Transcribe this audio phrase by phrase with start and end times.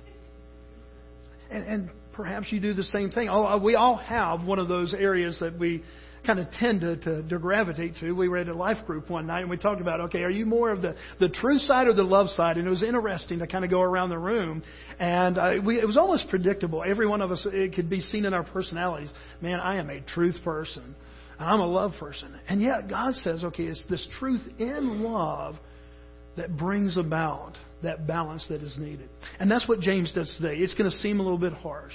[1.50, 3.28] And, and perhaps you do the same thing.
[3.28, 5.82] Oh, we all have one of those areas that we
[6.24, 8.12] kind of tend to, to, gravitate to.
[8.12, 10.46] We were at a life group one night and we talked about, okay, are you
[10.46, 12.58] more of the, the truth side or the love side?
[12.58, 14.62] And it was interesting to kind of go around the room.
[14.98, 16.84] And uh, we, it was almost predictable.
[16.86, 19.12] Every one of us, it could be seen in our personalities.
[19.40, 20.94] Man, I am a truth person.
[21.38, 22.38] I'm a love person.
[22.48, 25.56] And yet God says, okay, it's this truth in love
[26.36, 29.08] that brings about that balance that is needed.
[29.38, 30.56] And that's what James does today.
[30.56, 31.92] It's going to seem a little bit harsh.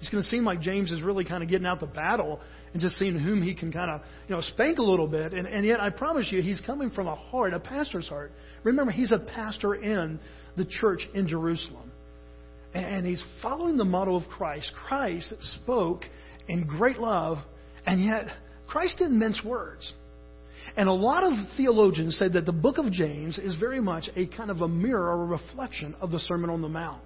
[0.00, 2.40] It's going to seem like James is really kind of getting out the battle
[2.72, 5.32] and just seeing whom he can kind of, you know, spank a little bit.
[5.32, 8.32] And, and yet, I promise you, he's coming from a heart, a pastor's heart.
[8.64, 10.18] Remember, he's a pastor in
[10.56, 11.90] the church in Jerusalem.
[12.74, 14.72] And he's following the model of Christ.
[14.86, 16.04] Christ spoke
[16.48, 17.38] in great love,
[17.84, 18.28] and yet
[18.66, 19.92] Christ didn't mince words.
[20.76, 24.26] And a lot of theologians say that the book of James is very much a
[24.26, 27.02] kind of a mirror or a reflection of the Sermon on the Mount.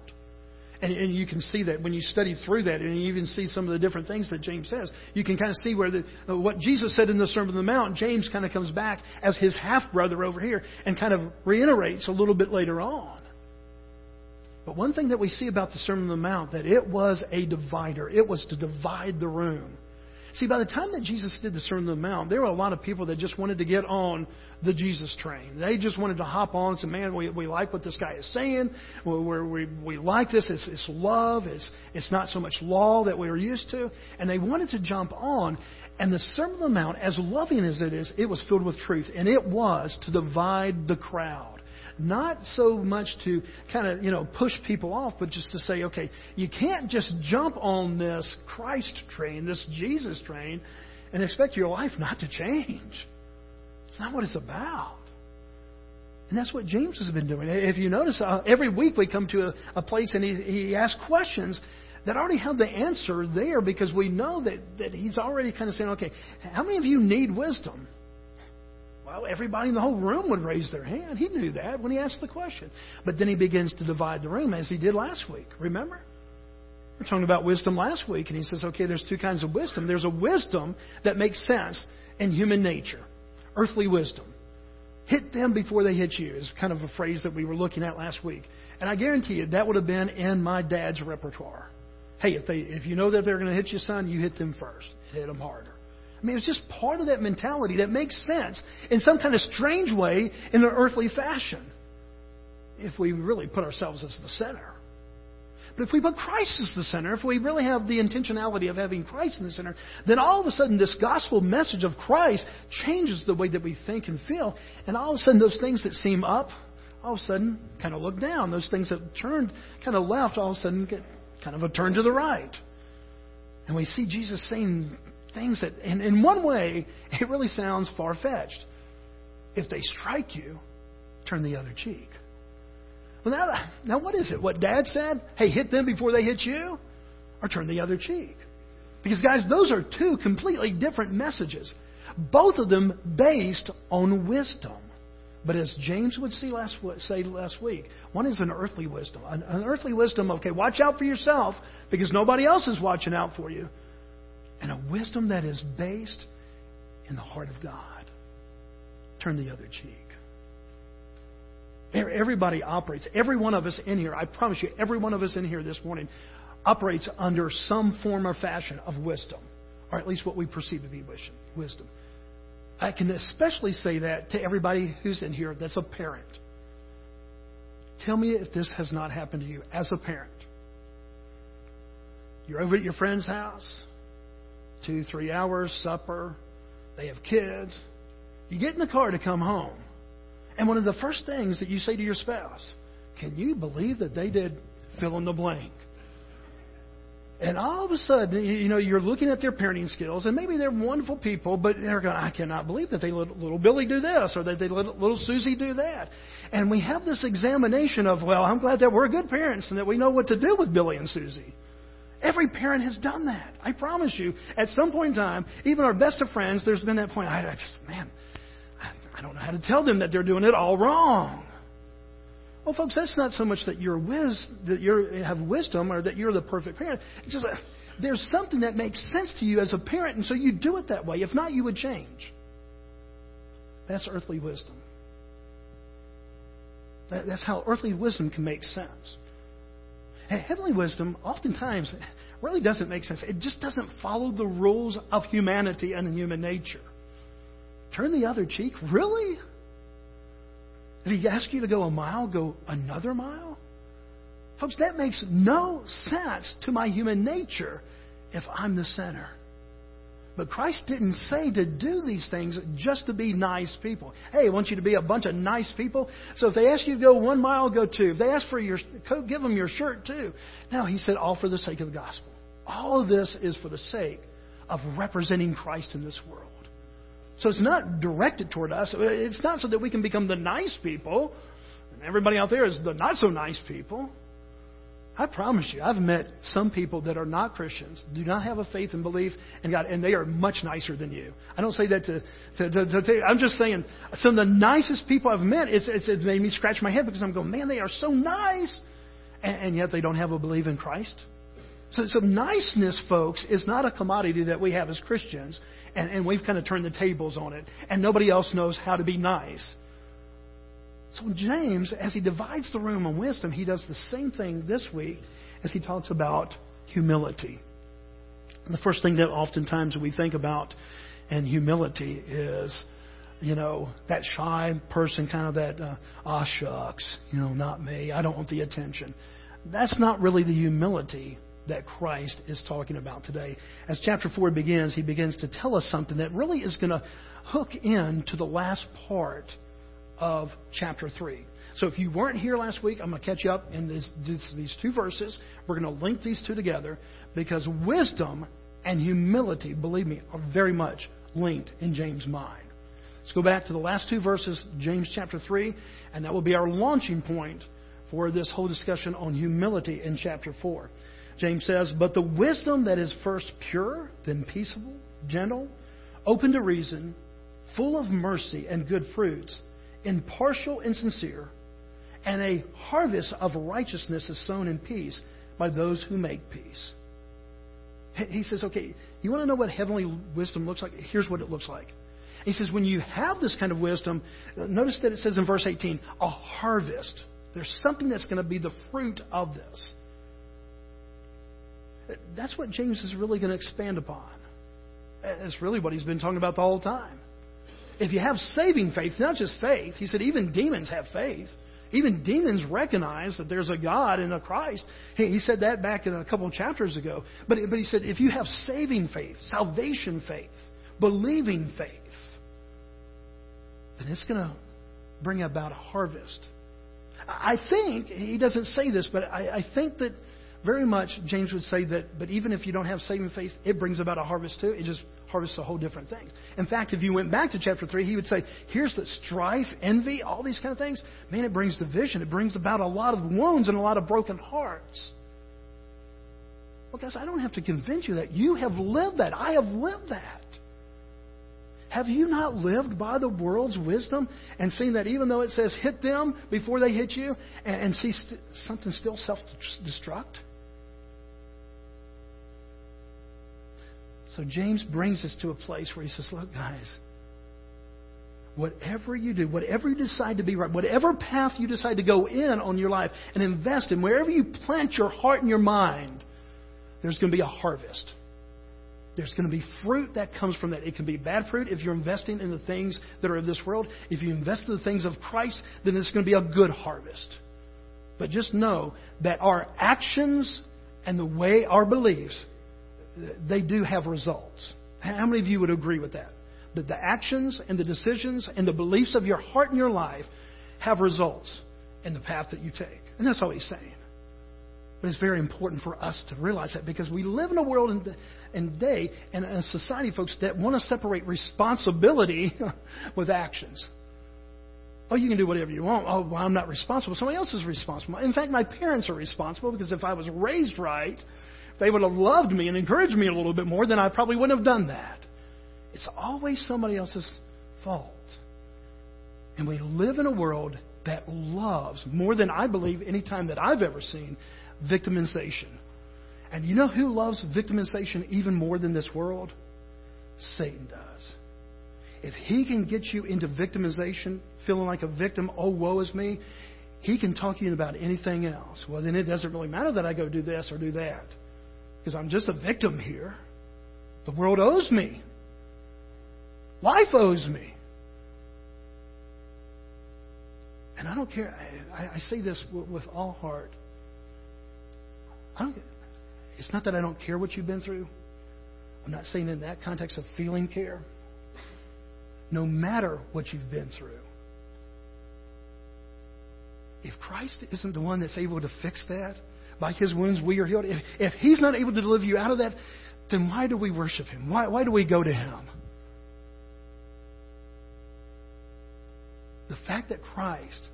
[0.81, 3.47] And, and, you can see that when you study through that, and you even see
[3.47, 4.91] some of the different things that James says.
[5.15, 7.55] You can kind of see where the, uh, what Jesus said in the Sermon on
[7.55, 11.13] the Mount, James kind of comes back as his half brother over here and kind
[11.13, 13.19] of reiterates a little bit later on.
[14.67, 17.23] But one thing that we see about the Sermon on the Mount that it was
[17.31, 18.09] a divider.
[18.09, 19.77] It was to divide the room.
[20.39, 22.53] See, by the time that Jesus did the Sermon on the Mount, there were a
[22.53, 24.27] lot of people that just wanted to get on
[24.63, 25.59] the Jesus train.
[25.59, 28.13] They just wanted to hop on and say, man, we, we like what this guy
[28.13, 28.69] is saying.
[29.03, 30.47] We, we, we like this.
[30.51, 31.47] It's, it's love.
[31.47, 33.89] It's, it's not so much law that we were used to.
[34.19, 35.57] And they wanted to jump on.
[35.97, 38.77] And the Sermon on the Mount, as loving as it is, it was filled with
[38.77, 39.07] truth.
[39.15, 41.61] And it was to divide the crowd
[41.99, 43.41] not so much to
[43.71, 47.13] kind of, you know, push people off, but just to say, okay, you can't just
[47.21, 50.61] jump on this Christ train, this Jesus train,
[51.13, 53.07] and expect your life not to change.
[53.87, 54.97] It's not what it's about.
[56.29, 57.47] And that's what James has been doing.
[57.47, 60.75] If you notice, uh, every week we come to a, a place and he, he
[60.75, 61.59] asks questions
[62.05, 65.75] that already have the answer there because we know that, that he's already kind of
[65.75, 67.87] saying, okay, how many of you need wisdom?
[69.07, 71.17] Well, everybody in the whole room would raise their hand.
[71.17, 72.69] He knew that when he asked the question.
[73.05, 75.47] But then he begins to divide the room as he did last week.
[75.59, 76.01] Remember?
[76.99, 79.55] We are talking about wisdom last week, and he says, okay, there's two kinds of
[79.55, 79.87] wisdom.
[79.87, 80.75] There's a wisdom
[81.05, 81.85] that makes sense
[82.19, 82.99] in human nature,
[83.55, 84.25] earthly wisdom.
[85.05, 87.83] Hit them before they hit you is kind of a phrase that we were looking
[87.83, 88.43] at last week.
[88.81, 91.69] And I guarantee you that would have been in my dad's repertoire.
[92.19, 94.37] Hey, if they if you know that they're going to hit you, son, you hit
[94.37, 94.89] them first.
[95.13, 95.76] Hit them harder.
[96.21, 99.41] I mean, it's just part of that mentality that makes sense in some kind of
[99.41, 101.65] strange way in an earthly fashion
[102.79, 104.73] if we really put ourselves as the center.
[105.77, 108.77] But if we put Christ as the center, if we really have the intentionality of
[108.77, 109.75] having Christ in the center,
[110.07, 112.45] then all of a sudden this gospel message of Christ
[112.83, 114.55] changes the way that we think and feel.
[114.87, 116.49] And all of a sudden those things that seem up,
[117.03, 118.49] all of a sudden kind of look down.
[118.49, 119.53] Those things that turned
[119.85, 121.01] kind of left, all of a sudden get
[121.43, 122.55] kind of a turn to the right.
[123.67, 124.97] And we see Jesus saying
[125.33, 128.63] things that, and in one way, it really sounds far fetched.
[129.55, 130.59] If they strike you,
[131.27, 132.09] turn the other cheek.
[133.25, 134.41] Well, now, now what is it?
[134.41, 135.21] What Dad said?
[135.35, 136.77] Hey, hit them before they hit you,
[137.41, 138.37] or turn the other cheek.
[139.03, 141.73] Because, guys, those are two completely different messages.
[142.31, 144.77] Both of them based on wisdom.
[145.45, 149.21] But as James would see last, say last week, one is an earthly wisdom.
[149.25, 151.55] An, an earthly wisdom, okay, watch out for yourself
[151.89, 153.69] because nobody else is watching out for you
[154.61, 156.25] and a wisdom that is based
[157.09, 158.05] in the heart of God.
[159.23, 159.93] Turn the other cheek.
[161.93, 163.07] Everybody operates.
[163.15, 165.63] Every one of us in here, I promise you, every one of us in here
[165.63, 166.09] this morning
[166.65, 169.39] operates under some form or fashion of wisdom,
[169.91, 171.03] or at least what we perceive to be
[171.55, 171.87] wisdom.
[172.79, 176.27] I can especially say that to everybody who's in here that's a parent.
[178.05, 180.31] Tell me if this has not happened to you as a parent.
[182.47, 183.83] You're over at your friend's house,
[184.85, 186.35] two, three hours, supper,
[186.95, 187.79] they have kids.
[188.49, 189.77] You get in the car to come home.
[190.57, 192.65] And one of the first things that you say to your spouse,
[193.19, 194.57] can you believe that they did
[194.99, 195.71] fill in the blank?
[197.39, 200.57] And all of a sudden, you know, you're looking at their parenting skills, and maybe
[200.57, 203.99] they're wonderful people, but they're going, I cannot believe that they let little Billy do
[203.99, 206.09] this, or that they let little Susie do that.
[206.51, 209.85] And we have this examination of, well, I'm glad that we're good parents and that
[209.85, 211.53] we know what to do with Billy and Susie.
[212.21, 213.53] Every parent has done that.
[213.61, 214.33] I promise you.
[214.55, 217.27] At some point in time, even our best of friends, there's been that point.
[217.27, 218.09] I, I just, man,
[219.15, 221.43] I don't know how to tell them that they're doing it all wrong.
[222.65, 226.17] Well, folks, that's not so much that you're wis- that you have wisdom or that
[226.17, 226.99] you're the perfect parent.
[227.23, 227.59] It's just that
[228.01, 230.89] there's something that makes sense to you as a parent, and so you do it
[230.89, 231.21] that way.
[231.21, 232.33] If not, you would change.
[233.87, 234.75] That's earthly wisdom.
[237.09, 239.17] That, that's how earthly wisdom can make sense.
[240.29, 241.93] Heavenly wisdom oftentimes
[242.41, 243.23] really doesn't make sense.
[243.23, 246.81] It just doesn't follow the rules of humanity and human nature.
[247.95, 248.73] Turn the other cheek?
[248.91, 249.39] Really?
[251.05, 253.57] If he asks you to go a mile, go another mile?
[254.59, 257.81] Folks, that makes no sense to my human nature
[258.33, 259.29] if I'm the center.
[260.37, 264.13] But Christ didn't say to do these things just to be nice people.
[264.31, 266.09] Hey, I want you to be a bunch of nice people.
[266.35, 268.11] So if they ask you to go one mile, go two.
[268.11, 268.77] If they ask for your
[269.09, 270.33] coat, give them your shirt too.
[270.71, 272.31] Now, he said, all for the sake of the gospel.
[272.67, 274.19] All of this is for the sake
[274.69, 276.43] of representing Christ in this world.
[277.39, 278.93] So it's not directed toward us.
[278.97, 281.33] It's not so that we can become the nice people.
[281.93, 284.11] And everybody out there is the not so nice people.
[285.19, 288.65] I promise you, I've met some people that are not Christians, do not have a
[288.65, 289.31] faith and belief
[289.63, 291.33] in God, and they are much nicer than you.
[291.57, 292.21] I don't say that to,
[292.57, 293.83] to, to, to I'm just saying,
[294.15, 297.07] some of the nicest people I've met, it's, it's, it made me scratch my head
[297.07, 298.79] because I'm going, man, they are so nice,
[299.41, 301.19] and, and yet they don't have a belief in Christ.
[301.91, 305.59] So, so niceness, folks, is not a commodity that we have as Christians,
[305.95, 308.97] and, and we've kind of turned the tables on it, and nobody else knows how
[308.97, 309.73] to be nice.
[311.13, 314.87] So James, as he divides the room on wisdom, he does the same thing this
[314.93, 315.19] week
[315.63, 316.53] as he talks about
[316.85, 317.59] humility.
[318.69, 320.73] The first thing that oftentimes we think about
[321.31, 322.83] in humility is,
[323.39, 328.11] you know, that shy person, kind of that, uh, ah, shucks, you know, not me.
[328.11, 329.13] I don't want the attention.
[329.65, 331.37] That's not really the humility
[331.67, 333.57] that Christ is talking about today.
[333.87, 337.03] As chapter 4 begins, he begins to tell us something that really is going to
[337.45, 339.45] hook in to the last part
[340.19, 341.45] of chapter 3.
[341.77, 344.09] So if you weren't here last week, I'm going to catch you up in this,
[344.25, 345.37] this, these two verses.
[345.67, 346.97] We're going to link these two together
[347.35, 348.47] because wisdom
[348.83, 352.63] and humility, believe me, are very much linked in James' mind.
[353.19, 355.75] Let's go back to the last two verses, James chapter 3,
[356.13, 357.63] and that will be our launching point
[358.09, 360.89] for this whole discussion on humility in chapter 4.
[361.37, 364.95] James says, But the wisdom that is first pure, then peaceable,
[365.27, 365.67] gentle,
[366.25, 367.13] open to reason,
[367.75, 369.59] full of mercy and good fruits,
[370.03, 371.49] impartial and sincere,
[372.25, 375.19] and a harvest of righteousness is sown in peace
[375.57, 376.91] by those who make peace.
[378.29, 380.93] He says, okay, you want to know what heavenly wisdom looks like?
[380.93, 381.87] Here's what it looks like.
[382.45, 384.23] He says, when you have this kind of wisdom,
[384.55, 387.23] notice that it says in verse 18, a harvest.
[387.53, 389.93] There's something that's going to be the fruit of this.
[392.35, 394.29] That's what James is really going to expand upon.
[395.21, 397.19] That's really what he's been talking about the whole time.
[397.99, 401.47] If you have saving faith, not just faith, he said even demons have faith.
[401.91, 404.85] Even demons recognize that there's a God and a Christ.
[405.15, 407.23] He, he said that back in a couple of chapters ago.
[407.47, 410.49] But, but he said if you have saving faith, salvation faith,
[410.99, 411.91] believing faith,
[413.99, 414.53] then it's going to
[415.23, 416.39] bring about a harvest.
[417.27, 420.11] I think, he doesn't say this, but I, I think that
[420.65, 423.79] very much James would say that, but even if you don't have saving faith, it
[423.79, 424.71] brings about a harvest too.
[424.71, 426.27] It just harvests a whole different thing.
[426.57, 429.67] In fact, if you went back to chapter 3, he would say, here's the strife,
[429.81, 431.01] envy, all these kind of things.
[431.31, 432.21] Man, it brings division.
[432.21, 435.11] It brings about a lot of wounds and a lot of broken hearts.
[436.91, 438.31] Well, guys, I don't have to convince you that.
[438.31, 439.33] You have lived that.
[439.35, 440.41] I have lived that.
[441.89, 444.27] Have you not lived by the world's wisdom
[444.59, 447.95] and seen that even though it says hit them before they hit you and, and
[447.95, 449.39] see st- something still self
[449.85, 450.35] destruct?
[454.37, 456.95] So James brings us to a place where he says, Look, guys,
[458.55, 462.27] whatever you do, whatever you decide to be right, whatever path you decide to go
[462.27, 466.23] in on your life and invest in, wherever you plant your heart and your mind,
[467.01, 468.11] there's going to be a harvest.
[469.15, 470.83] There's going to be fruit that comes from that.
[470.83, 473.59] It can be bad fruit if you're investing in the things that are of this
[473.65, 473.87] world.
[474.11, 476.69] If you invest in the things of Christ, then it's going to be a good
[476.69, 477.35] harvest.
[478.19, 480.61] But just know that our actions
[481.07, 482.45] and the way our beliefs,
[483.47, 484.73] they do have results.
[484.99, 486.29] How many of you would agree with that?
[486.75, 490.25] That the actions and the decisions and the beliefs of your heart and your life
[490.79, 491.61] have results
[492.03, 493.01] in the path that you take.
[493.17, 493.93] And that's all he's saying.
[495.01, 497.91] But it's very important for us to realize that because we live in a world
[497.91, 498.15] and,
[498.53, 502.51] and day and a society, folks, that want to separate responsibility
[503.15, 503.85] with actions.
[505.09, 506.05] Oh, you can do whatever you want.
[506.07, 507.15] Oh, well, I'm not responsible.
[507.15, 508.17] Somebody else is responsible.
[508.17, 511.17] In fact, my parents are responsible because if I was raised right,
[511.79, 514.35] they would have loved me and encouraged me a little bit more, then I probably
[514.35, 515.19] wouldn't have done that.
[515.93, 517.31] It's always somebody else's
[517.83, 518.11] fault.
[519.57, 523.59] And we live in a world that loves, more than I believe any time that
[523.59, 524.37] I've ever seen,
[524.89, 525.69] victimization.
[526.51, 529.51] And you know who loves victimization even more than this world?
[530.57, 531.31] Satan does.
[532.23, 536.39] If he can get you into victimization, feeling like a victim, oh, woe is me,
[537.01, 538.85] he can talk to you about anything else.
[538.89, 541.25] Well, then it doesn't really matter that I go do this or do that.
[541.99, 543.35] Because I'm just a victim here.
[544.25, 545.21] The world owes me.
[546.81, 547.73] Life owes me.
[550.97, 551.55] And I don't care.
[551.93, 553.71] I, I say this with, with all heart.
[555.55, 555.75] I don't,
[556.57, 558.07] it's not that I don't care what you've been through.
[559.05, 560.99] I'm not saying in that context of feeling care.
[562.51, 564.19] No matter what you've been through.
[567.03, 569.35] If Christ isn't the one that's able to fix that,
[569.79, 570.85] by his wounds we are healed.
[570.85, 572.73] If, if he's not able to deliver you out of that,
[573.29, 574.49] then why do we worship him?
[574.49, 575.69] Why, why do we go to him?
[579.69, 580.87] The fact that Christ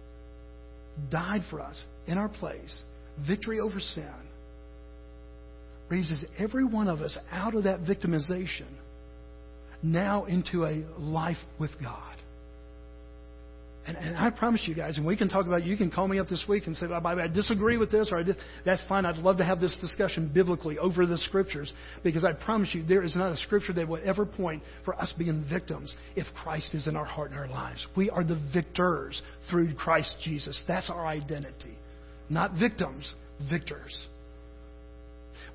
[1.12, 2.82] died for us in our place,
[3.28, 4.10] victory over sin,
[5.90, 8.68] raises every one of us out of that victimization
[9.84, 12.13] now into a life with God.
[13.86, 15.66] And, and, I promise you guys, and we can talk about it.
[15.66, 18.20] You can call me up this week and say, well, I disagree with this, or
[18.20, 18.38] I dis-.
[18.64, 19.06] that's fine.
[19.06, 21.72] I'd love to have this discussion biblically over the scriptures
[22.02, 25.14] because I promise you, there is not a scripture that will ever point for us
[25.18, 27.86] being victims if Christ is in our heart and our lives.
[27.98, 30.64] We are the victors through Christ Jesus.
[30.66, 31.78] That's our identity.
[32.30, 33.12] Not victims,
[33.50, 34.08] victors.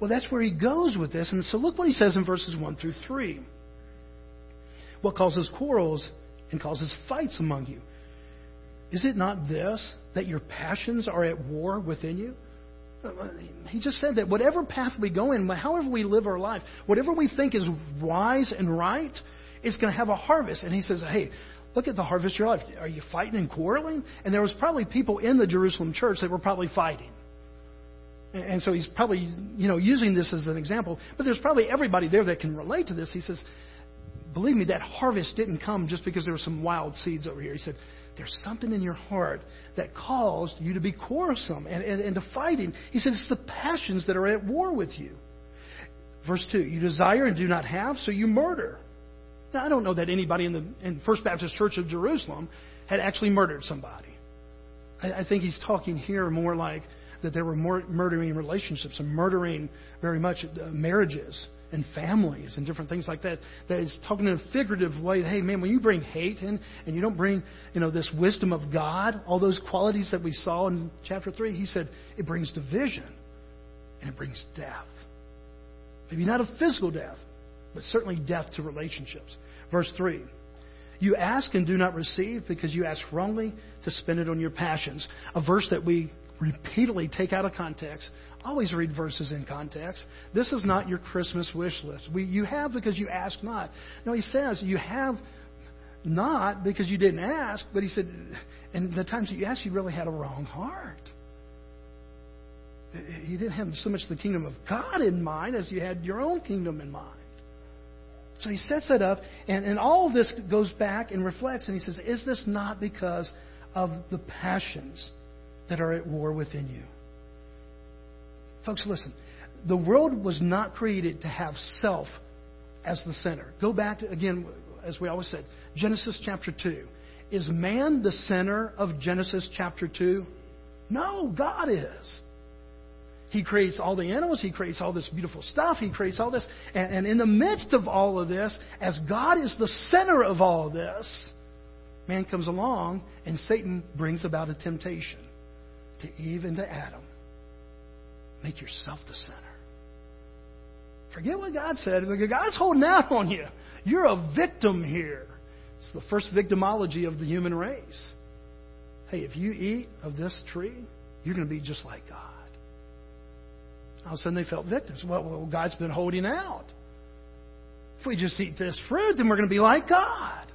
[0.01, 1.33] Well, that's where he goes with this.
[1.33, 3.41] And so look what he says in verses 1 through 3.
[5.01, 6.07] What causes quarrels
[6.51, 7.81] and causes fights among you?
[8.91, 12.35] Is it not this, that your passions are at war within you?
[13.69, 17.13] He just said that whatever path we go in, however we live our life, whatever
[17.13, 17.69] we think is
[18.01, 19.13] wise and right,
[19.63, 20.65] it's going to have a harvest.
[20.65, 21.31] And he says, hey,
[21.77, 22.63] look at the harvest of your life.
[22.81, 24.03] Are you fighting and quarreling?
[24.25, 27.11] And there was probably people in the Jerusalem church that were probably fighting.
[28.35, 30.99] And so he's probably, you know, using this as an example.
[31.17, 33.11] But there's probably everybody there that can relate to this.
[33.13, 33.41] He says,
[34.35, 37.53] believe me, that harvest didn't come just because there were some wild seeds over here.
[37.53, 37.77] He said,
[38.19, 39.41] there's something in your heart
[39.77, 42.75] that caused you to be quarrelsome and, and, and to fighting.
[42.91, 45.13] He said, it's the passions that are at war with you.
[46.27, 48.79] Verse 2, you desire and do not have, so you murder.
[49.55, 52.49] Now, I don't know that anybody in the in First Baptist Church of Jerusalem
[52.87, 54.09] had actually murdered somebody.
[55.03, 56.83] I, I think he's talking here more like
[57.23, 59.71] that there were more murdering relationships and murdering
[60.03, 63.39] very much uh, marriages and families and different things like that.
[63.69, 65.23] That is talking in a figurative way.
[65.23, 67.43] Hey, man, when you bring hate in and you don't bring,
[67.75, 71.53] you know, this wisdom of God, all those qualities that we saw in chapter three,
[71.53, 73.07] he said it brings division
[74.01, 74.87] and it brings death.
[76.11, 77.19] Maybe not a physical death,
[77.75, 79.37] but certainly death to relationships.
[79.71, 80.23] Verse three.
[81.01, 84.51] You ask and do not receive because you ask wrongly to spend it on your
[84.51, 85.07] passions.
[85.35, 86.11] A verse that we
[86.41, 88.09] repeatedly take out of context.
[88.49, 90.03] Always read verses in context.
[90.33, 92.09] This is not your Christmas wish list.
[92.13, 93.71] We, you have because you ask not.
[94.07, 95.19] No, he says you have
[96.03, 98.09] not because you didn't ask, but he said,
[98.73, 100.97] and the times that you asked, you really had a wrong heart.
[103.27, 106.23] You didn't have so much the kingdom of God in mind as you had your
[106.23, 107.21] own kingdom in mind.
[108.39, 111.75] So he sets it up, and, and all of this goes back and reflects, and
[111.75, 113.31] he says, Is this not because
[113.75, 115.11] of the passions
[115.69, 116.83] that are at war within you.
[118.69, 119.15] Folks, listen.
[119.67, 122.07] The world was not created to have self
[122.85, 123.47] as the center.
[123.63, 124.47] Go back to, again,
[124.85, 126.87] as we always said, Genesis chapter 2.
[127.31, 130.23] Is man the center of Genesis chapter 2?
[130.91, 132.21] No, God is.
[133.31, 134.43] He creates all the animals.
[134.43, 135.79] He creates all this beautiful stuff.
[135.79, 136.47] He creates all this.
[136.75, 140.43] And, and, in the midst of all of this, as God is the center of
[140.43, 141.31] all this,
[142.07, 145.21] man comes along and Satan brings about a temptation
[146.03, 147.01] to Eve and to Adam.
[148.43, 149.37] Make yourself the center.
[151.15, 152.05] Forget what God said.
[152.31, 153.45] God's holding out on you.
[153.85, 155.27] You're a victim here.
[155.79, 158.11] It's the first victimology of the human race.
[159.11, 160.75] Hey, if you eat of this tree,
[161.25, 162.21] you're going to be just like God.
[164.07, 165.03] All of a sudden they felt victims.
[165.07, 166.65] Well, well, God's been holding out.
[168.01, 170.47] If we just eat this fruit, then we're going to be like God.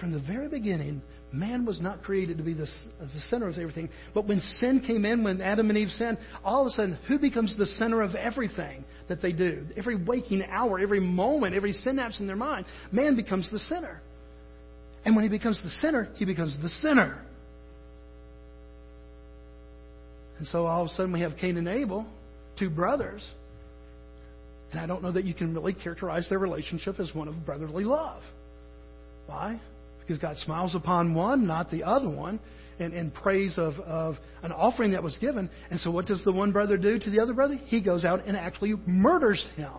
[0.00, 1.02] From the very beginning,
[1.34, 2.66] man was not created to be the,
[3.00, 3.88] the center of everything.
[4.14, 7.18] But when sin came in, when Adam and Eve sinned, all of a sudden, who
[7.18, 9.66] becomes the center of everything that they do?
[9.76, 14.00] Every waking hour, every moment, every synapse in their mind, man becomes the center.
[15.04, 17.22] And when he becomes the center, he becomes the sinner.
[20.38, 22.06] And so all of a sudden we have Cain and Abel,
[22.58, 23.28] two brothers.
[24.72, 27.84] And I don't know that you can really characterize their relationship as one of brotherly
[27.84, 28.22] love.
[29.26, 29.60] Why?
[30.06, 32.40] Because God smiles upon one, not the other one,
[32.78, 35.50] in, in praise of, of an offering that was given.
[35.70, 37.54] And so what does the one brother do to the other brother?
[37.54, 39.72] He goes out and actually murders him.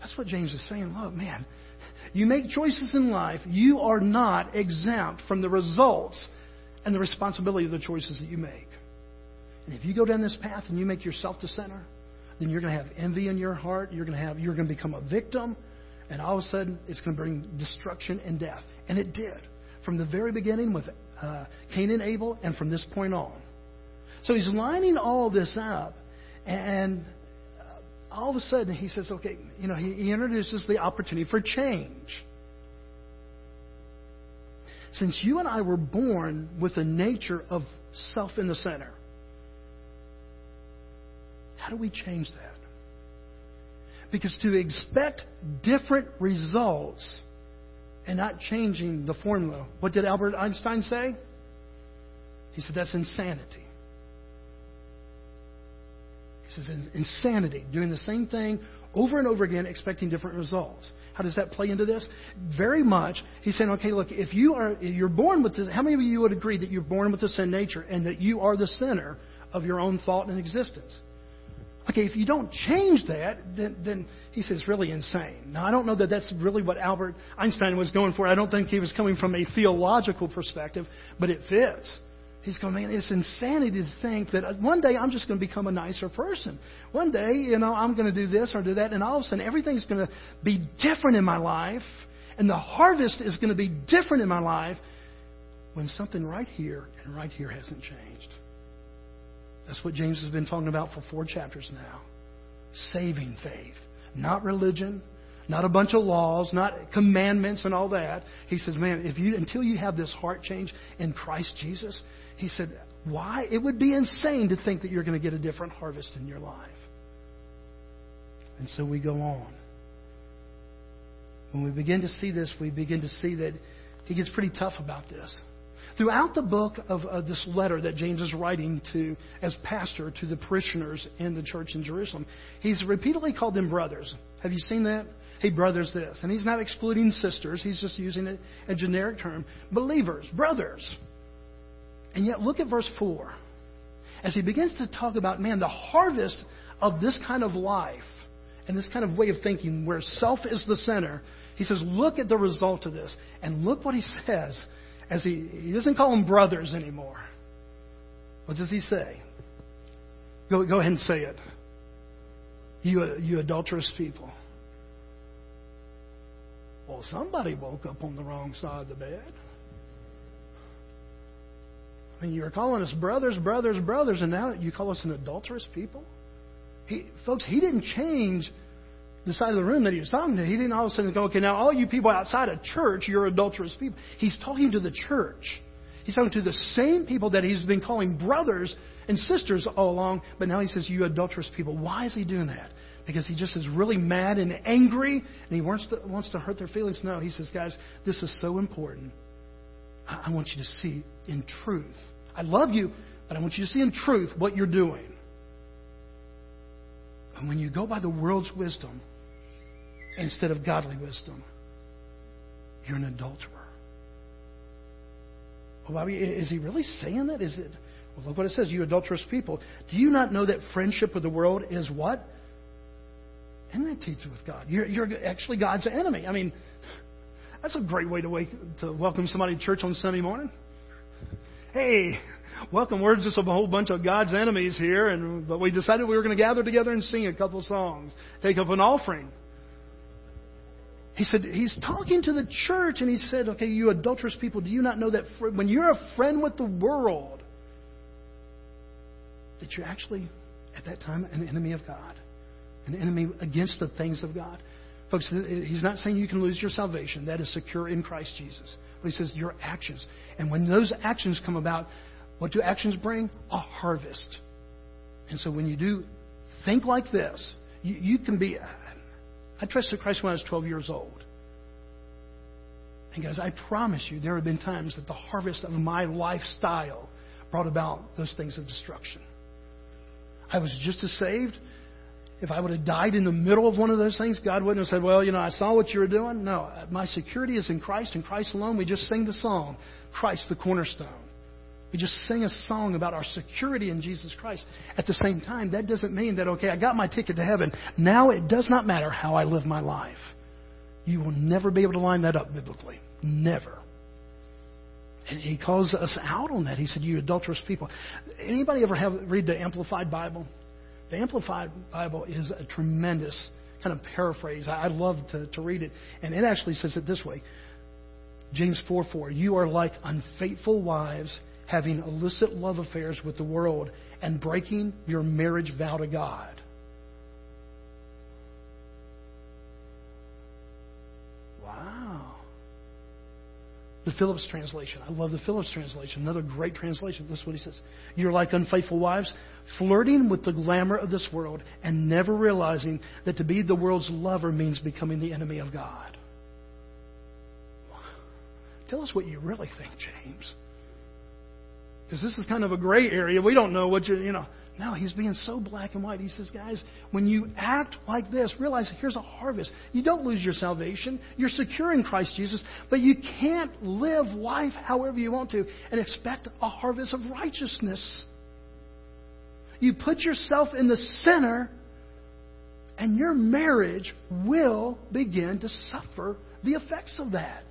[0.00, 0.94] That's what James is saying.
[0.98, 1.46] Look, man,
[2.12, 6.28] you make choices in life, you are not exempt from the results
[6.84, 8.68] and the responsibility of the choices that you make.
[9.66, 11.80] And if you go down this path and you make yourself the center,
[12.40, 13.92] then you're going to have envy in your heart.
[13.92, 15.56] You're going to have you're going to become a victim,
[16.10, 18.62] and all of a sudden it's going to bring destruction and death.
[18.88, 19.40] And it did
[19.84, 20.84] from the very beginning with
[21.22, 23.40] uh, Cain and Abel, and from this point on.
[24.24, 25.94] So he's lining all this up,
[26.46, 27.04] and
[27.58, 31.28] uh, all of a sudden he says, "Okay, you know," he, he introduces the opportunity
[31.30, 32.24] for change.
[34.92, 37.62] Since you and I were born with a nature of
[38.14, 38.90] self in the center,
[41.56, 42.59] how do we change that?
[44.10, 45.22] Because to expect
[45.62, 47.20] different results
[48.06, 51.16] and not changing the formula, what did Albert Einstein say?
[52.52, 53.64] He said that's insanity.
[56.48, 58.60] He says insanity, doing the same thing
[58.94, 60.90] over and over again, expecting different results.
[61.14, 62.06] How does that play into this?
[62.56, 65.94] Very much, he's saying, okay, look, if you are you're born with this, how many
[65.94, 68.56] of you would agree that you're born with a sin nature and that you are
[68.56, 69.16] the center
[69.52, 70.92] of your own thought and existence?
[71.88, 75.36] Okay, if you don't change that, then, then he says really insane.
[75.46, 78.26] Now, I don't know that that's really what Albert Einstein was going for.
[78.26, 80.86] I don't think he was coming from a theological perspective,
[81.18, 81.98] but it fits.
[82.42, 85.46] He's going, man, it's insanity to think that uh, one day I'm just going to
[85.46, 86.58] become a nicer person.
[86.92, 89.22] One day, you know, I'm going to do this or do that, and all of
[89.22, 90.12] a sudden everything's going to
[90.42, 91.82] be different in my life,
[92.38, 94.78] and the harvest is going to be different in my life
[95.74, 98.34] when something right here and right here hasn't changed.
[99.70, 102.00] That's what James has been talking about for four chapters now.
[102.92, 103.76] Saving faith.
[104.16, 105.00] Not religion,
[105.48, 108.24] not a bunch of laws, not commandments and all that.
[108.48, 112.02] He says, man, if you until you have this heart change in Christ Jesus,
[112.36, 113.46] he said, why?
[113.48, 116.26] It would be insane to think that you're going to get a different harvest in
[116.26, 116.68] your life.
[118.58, 119.54] And so we go on.
[121.52, 123.52] When we begin to see this, we begin to see that
[124.06, 125.32] he gets pretty tough about this.
[126.00, 130.26] Throughout the book of uh, this letter that James is writing to, as pastor to
[130.26, 132.24] the parishioners in the church in Jerusalem,
[132.60, 134.14] he's repeatedly called them brothers.
[134.42, 135.04] Have you seen that?
[135.40, 136.20] Hey, brothers, this.
[136.22, 139.44] And he's not excluding sisters, he's just using a, a generic term.
[139.72, 140.96] Believers, brothers.
[142.14, 143.34] And yet, look at verse 4.
[144.24, 146.42] As he begins to talk about, man, the harvest
[146.80, 148.00] of this kind of life
[148.66, 151.20] and this kind of way of thinking where self is the center,
[151.56, 153.14] he says, look at the result of this.
[153.42, 154.64] And look what he says
[155.10, 157.16] as he, he doesn't call them brothers anymore.
[158.46, 159.20] What does he say?
[160.48, 161.36] Go, go ahead and say it.
[162.82, 164.30] You, you adulterous people.
[166.88, 169.32] Well, somebody woke up on the wrong side of the bed.
[172.18, 175.12] I mean, you were calling us brothers, brothers, brothers, and now you call us an
[175.12, 176.04] adulterous people?
[176.86, 178.50] He, folks, he didn't change
[179.26, 180.94] the side of the room that he was talking to, he didn't all of a
[180.94, 183.98] sudden go, okay, now all you people outside of church, you're adulterous people.
[184.18, 185.60] He's talking to the church.
[186.04, 188.74] He's talking to the same people that he's been calling brothers
[189.08, 191.76] and sisters all along, but now he says, you adulterous people.
[191.76, 192.70] Why is he doing that?
[193.06, 196.58] Because he just is really mad and angry and he wants to, wants to hurt
[196.58, 197.00] their feelings?
[197.04, 199.12] No, he says, guys, this is so important.
[200.08, 201.96] I, I want you to see in truth.
[202.34, 202.92] I love you,
[203.28, 205.16] but I want you to see in truth what you're doing.
[207.40, 209.00] And when you go by the world's wisdom,
[210.18, 211.42] instead of godly wisdom,
[212.86, 213.48] you're an adulterer.
[215.84, 217.40] Well, Bobby, is he really saying that?
[217.40, 217.70] Is it?
[218.16, 219.60] Well, look what it says, you adulterous people.
[219.90, 222.22] Do you not know that friendship with the world is what?
[223.72, 224.66] Enmity with God.
[224.68, 226.26] You're, you're actually God's enemy.
[226.26, 226.52] I mean,
[227.62, 228.48] That's a great way to wake
[228.80, 230.50] to welcome somebody to church on Sunday morning.
[231.72, 232.18] Hey,
[232.72, 233.00] welcome.
[233.00, 236.22] We're just a whole bunch of God's enemies here, and but we decided we were
[236.22, 239.28] going to gather together and sing a couple songs, take up an offering.
[241.14, 244.70] He said he's talking to the church, and he said, "Okay, you adulterous people, do
[244.70, 247.42] you not know that when you're a friend with the world,
[249.60, 250.28] that you're actually
[250.76, 252.14] at that time an enemy of God,
[252.86, 254.62] an enemy against the things of God?"
[255.10, 257.26] Folks, he's not saying you can lose your salvation.
[257.26, 258.76] That is secure in Christ Jesus.
[259.02, 260.06] But he says your actions.
[260.38, 261.88] And when those actions come about,
[262.40, 263.30] what do actions bring?
[263.50, 264.38] A harvest.
[265.28, 266.02] And so when you do
[266.64, 268.58] think like this, you, you can be.
[269.60, 271.24] I trusted Christ when I was 12 years old.
[273.14, 277.08] And guys, I promise you, there have been times that the harvest of my lifestyle
[277.50, 279.20] brought about those things of destruction.
[280.52, 281.56] I was just as saved
[282.42, 284.84] if I would have died in the middle of one of those things, God wouldn't
[284.84, 286.42] have said, Well, you know, I saw what you were doing.
[286.42, 288.78] No, my security is in Christ and Christ alone.
[288.78, 289.76] We just sing the song,
[290.12, 291.08] Christ the cornerstone.
[291.92, 294.64] We just sing a song about our security in Jesus Christ.
[294.96, 297.72] At the same time, that doesn't mean that, okay, I got my ticket to heaven.
[297.96, 300.16] Now it does not matter how I live my life.
[301.04, 303.00] You will never be able to line that up biblically.
[303.22, 303.78] Never.
[305.28, 306.78] And he calls us out on that.
[306.78, 307.88] He said, You adulterous people.
[308.40, 310.46] Anybody ever have read the Amplified Bible?
[311.10, 313.48] The Amplified Bible is a tremendous
[313.82, 314.68] kind of paraphrase.
[314.68, 315.90] I love to, to read it.
[316.22, 317.42] And it actually says it this way
[318.52, 319.30] James 4 4.
[319.30, 321.38] You are like unfaithful wives
[321.70, 326.60] having illicit love affairs with the world and breaking your marriage vow to God.
[331.62, 332.34] Wow.
[334.04, 335.00] The Phillips translation.
[335.08, 336.22] I love the Phillips translation.
[336.22, 337.28] Another great translation.
[337.30, 337.78] This is what he says.
[338.16, 339.32] You're like unfaithful wives,
[339.78, 344.10] flirting with the glamour of this world and never realizing that to be the world's
[344.10, 346.16] lover means becoming the enemy of God.
[348.88, 349.92] Tell us what you really think,
[350.24, 350.52] James.
[352.10, 353.40] Because this is kind of a gray area.
[353.40, 354.44] We don't know what you, you know.
[354.80, 356.18] No, he's being so black and white.
[356.18, 359.70] He says, guys, when you act like this, realize here's a harvest.
[359.92, 361.20] You don't lose your salvation.
[361.36, 366.00] You're secure in Christ Jesus, but you can't live life however you want to and
[366.00, 368.24] expect a harvest of righteousness.
[369.78, 371.70] You put yourself in the center,
[372.98, 377.62] and your marriage will begin to suffer the effects of that.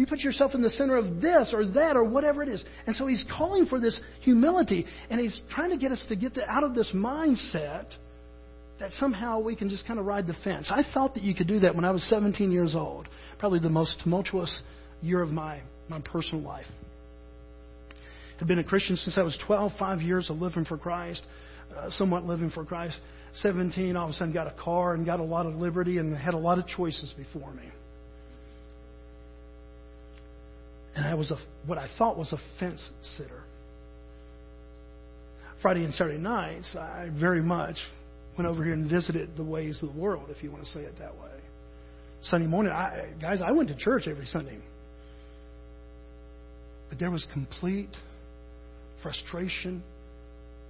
[0.00, 2.64] You put yourself in the center of this or that or whatever it is.
[2.86, 6.32] And so he's calling for this humility, and he's trying to get us to get
[6.32, 7.84] the, out of this mindset
[8.78, 10.70] that somehow we can just kind of ride the fence.
[10.72, 13.08] I thought that you could do that when I was 17 years old,
[13.38, 14.62] probably the most tumultuous
[15.02, 15.60] year of my,
[15.90, 16.64] my personal life.
[18.40, 21.22] I've been a Christian since I was 12, five years of living for Christ,
[21.76, 22.98] uh, somewhat living for Christ.
[23.34, 26.16] 17, all of a sudden got a car and got a lot of liberty and
[26.16, 27.70] had a lot of choices before me.
[30.94, 33.42] and I was a, what I thought was a fence sitter.
[35.60, 37.76] Friday and Saturday nights, I very much
[38.38, 40.80] went over here and visited the ways of the world, if you want to say
[40.80, 41.32] it that way.
[42.22, 44.58] Sunday morning, I, guys, I went to church every Sunday.
[46.88, 47.90] But there was complete
[49.02, 49.82] frustration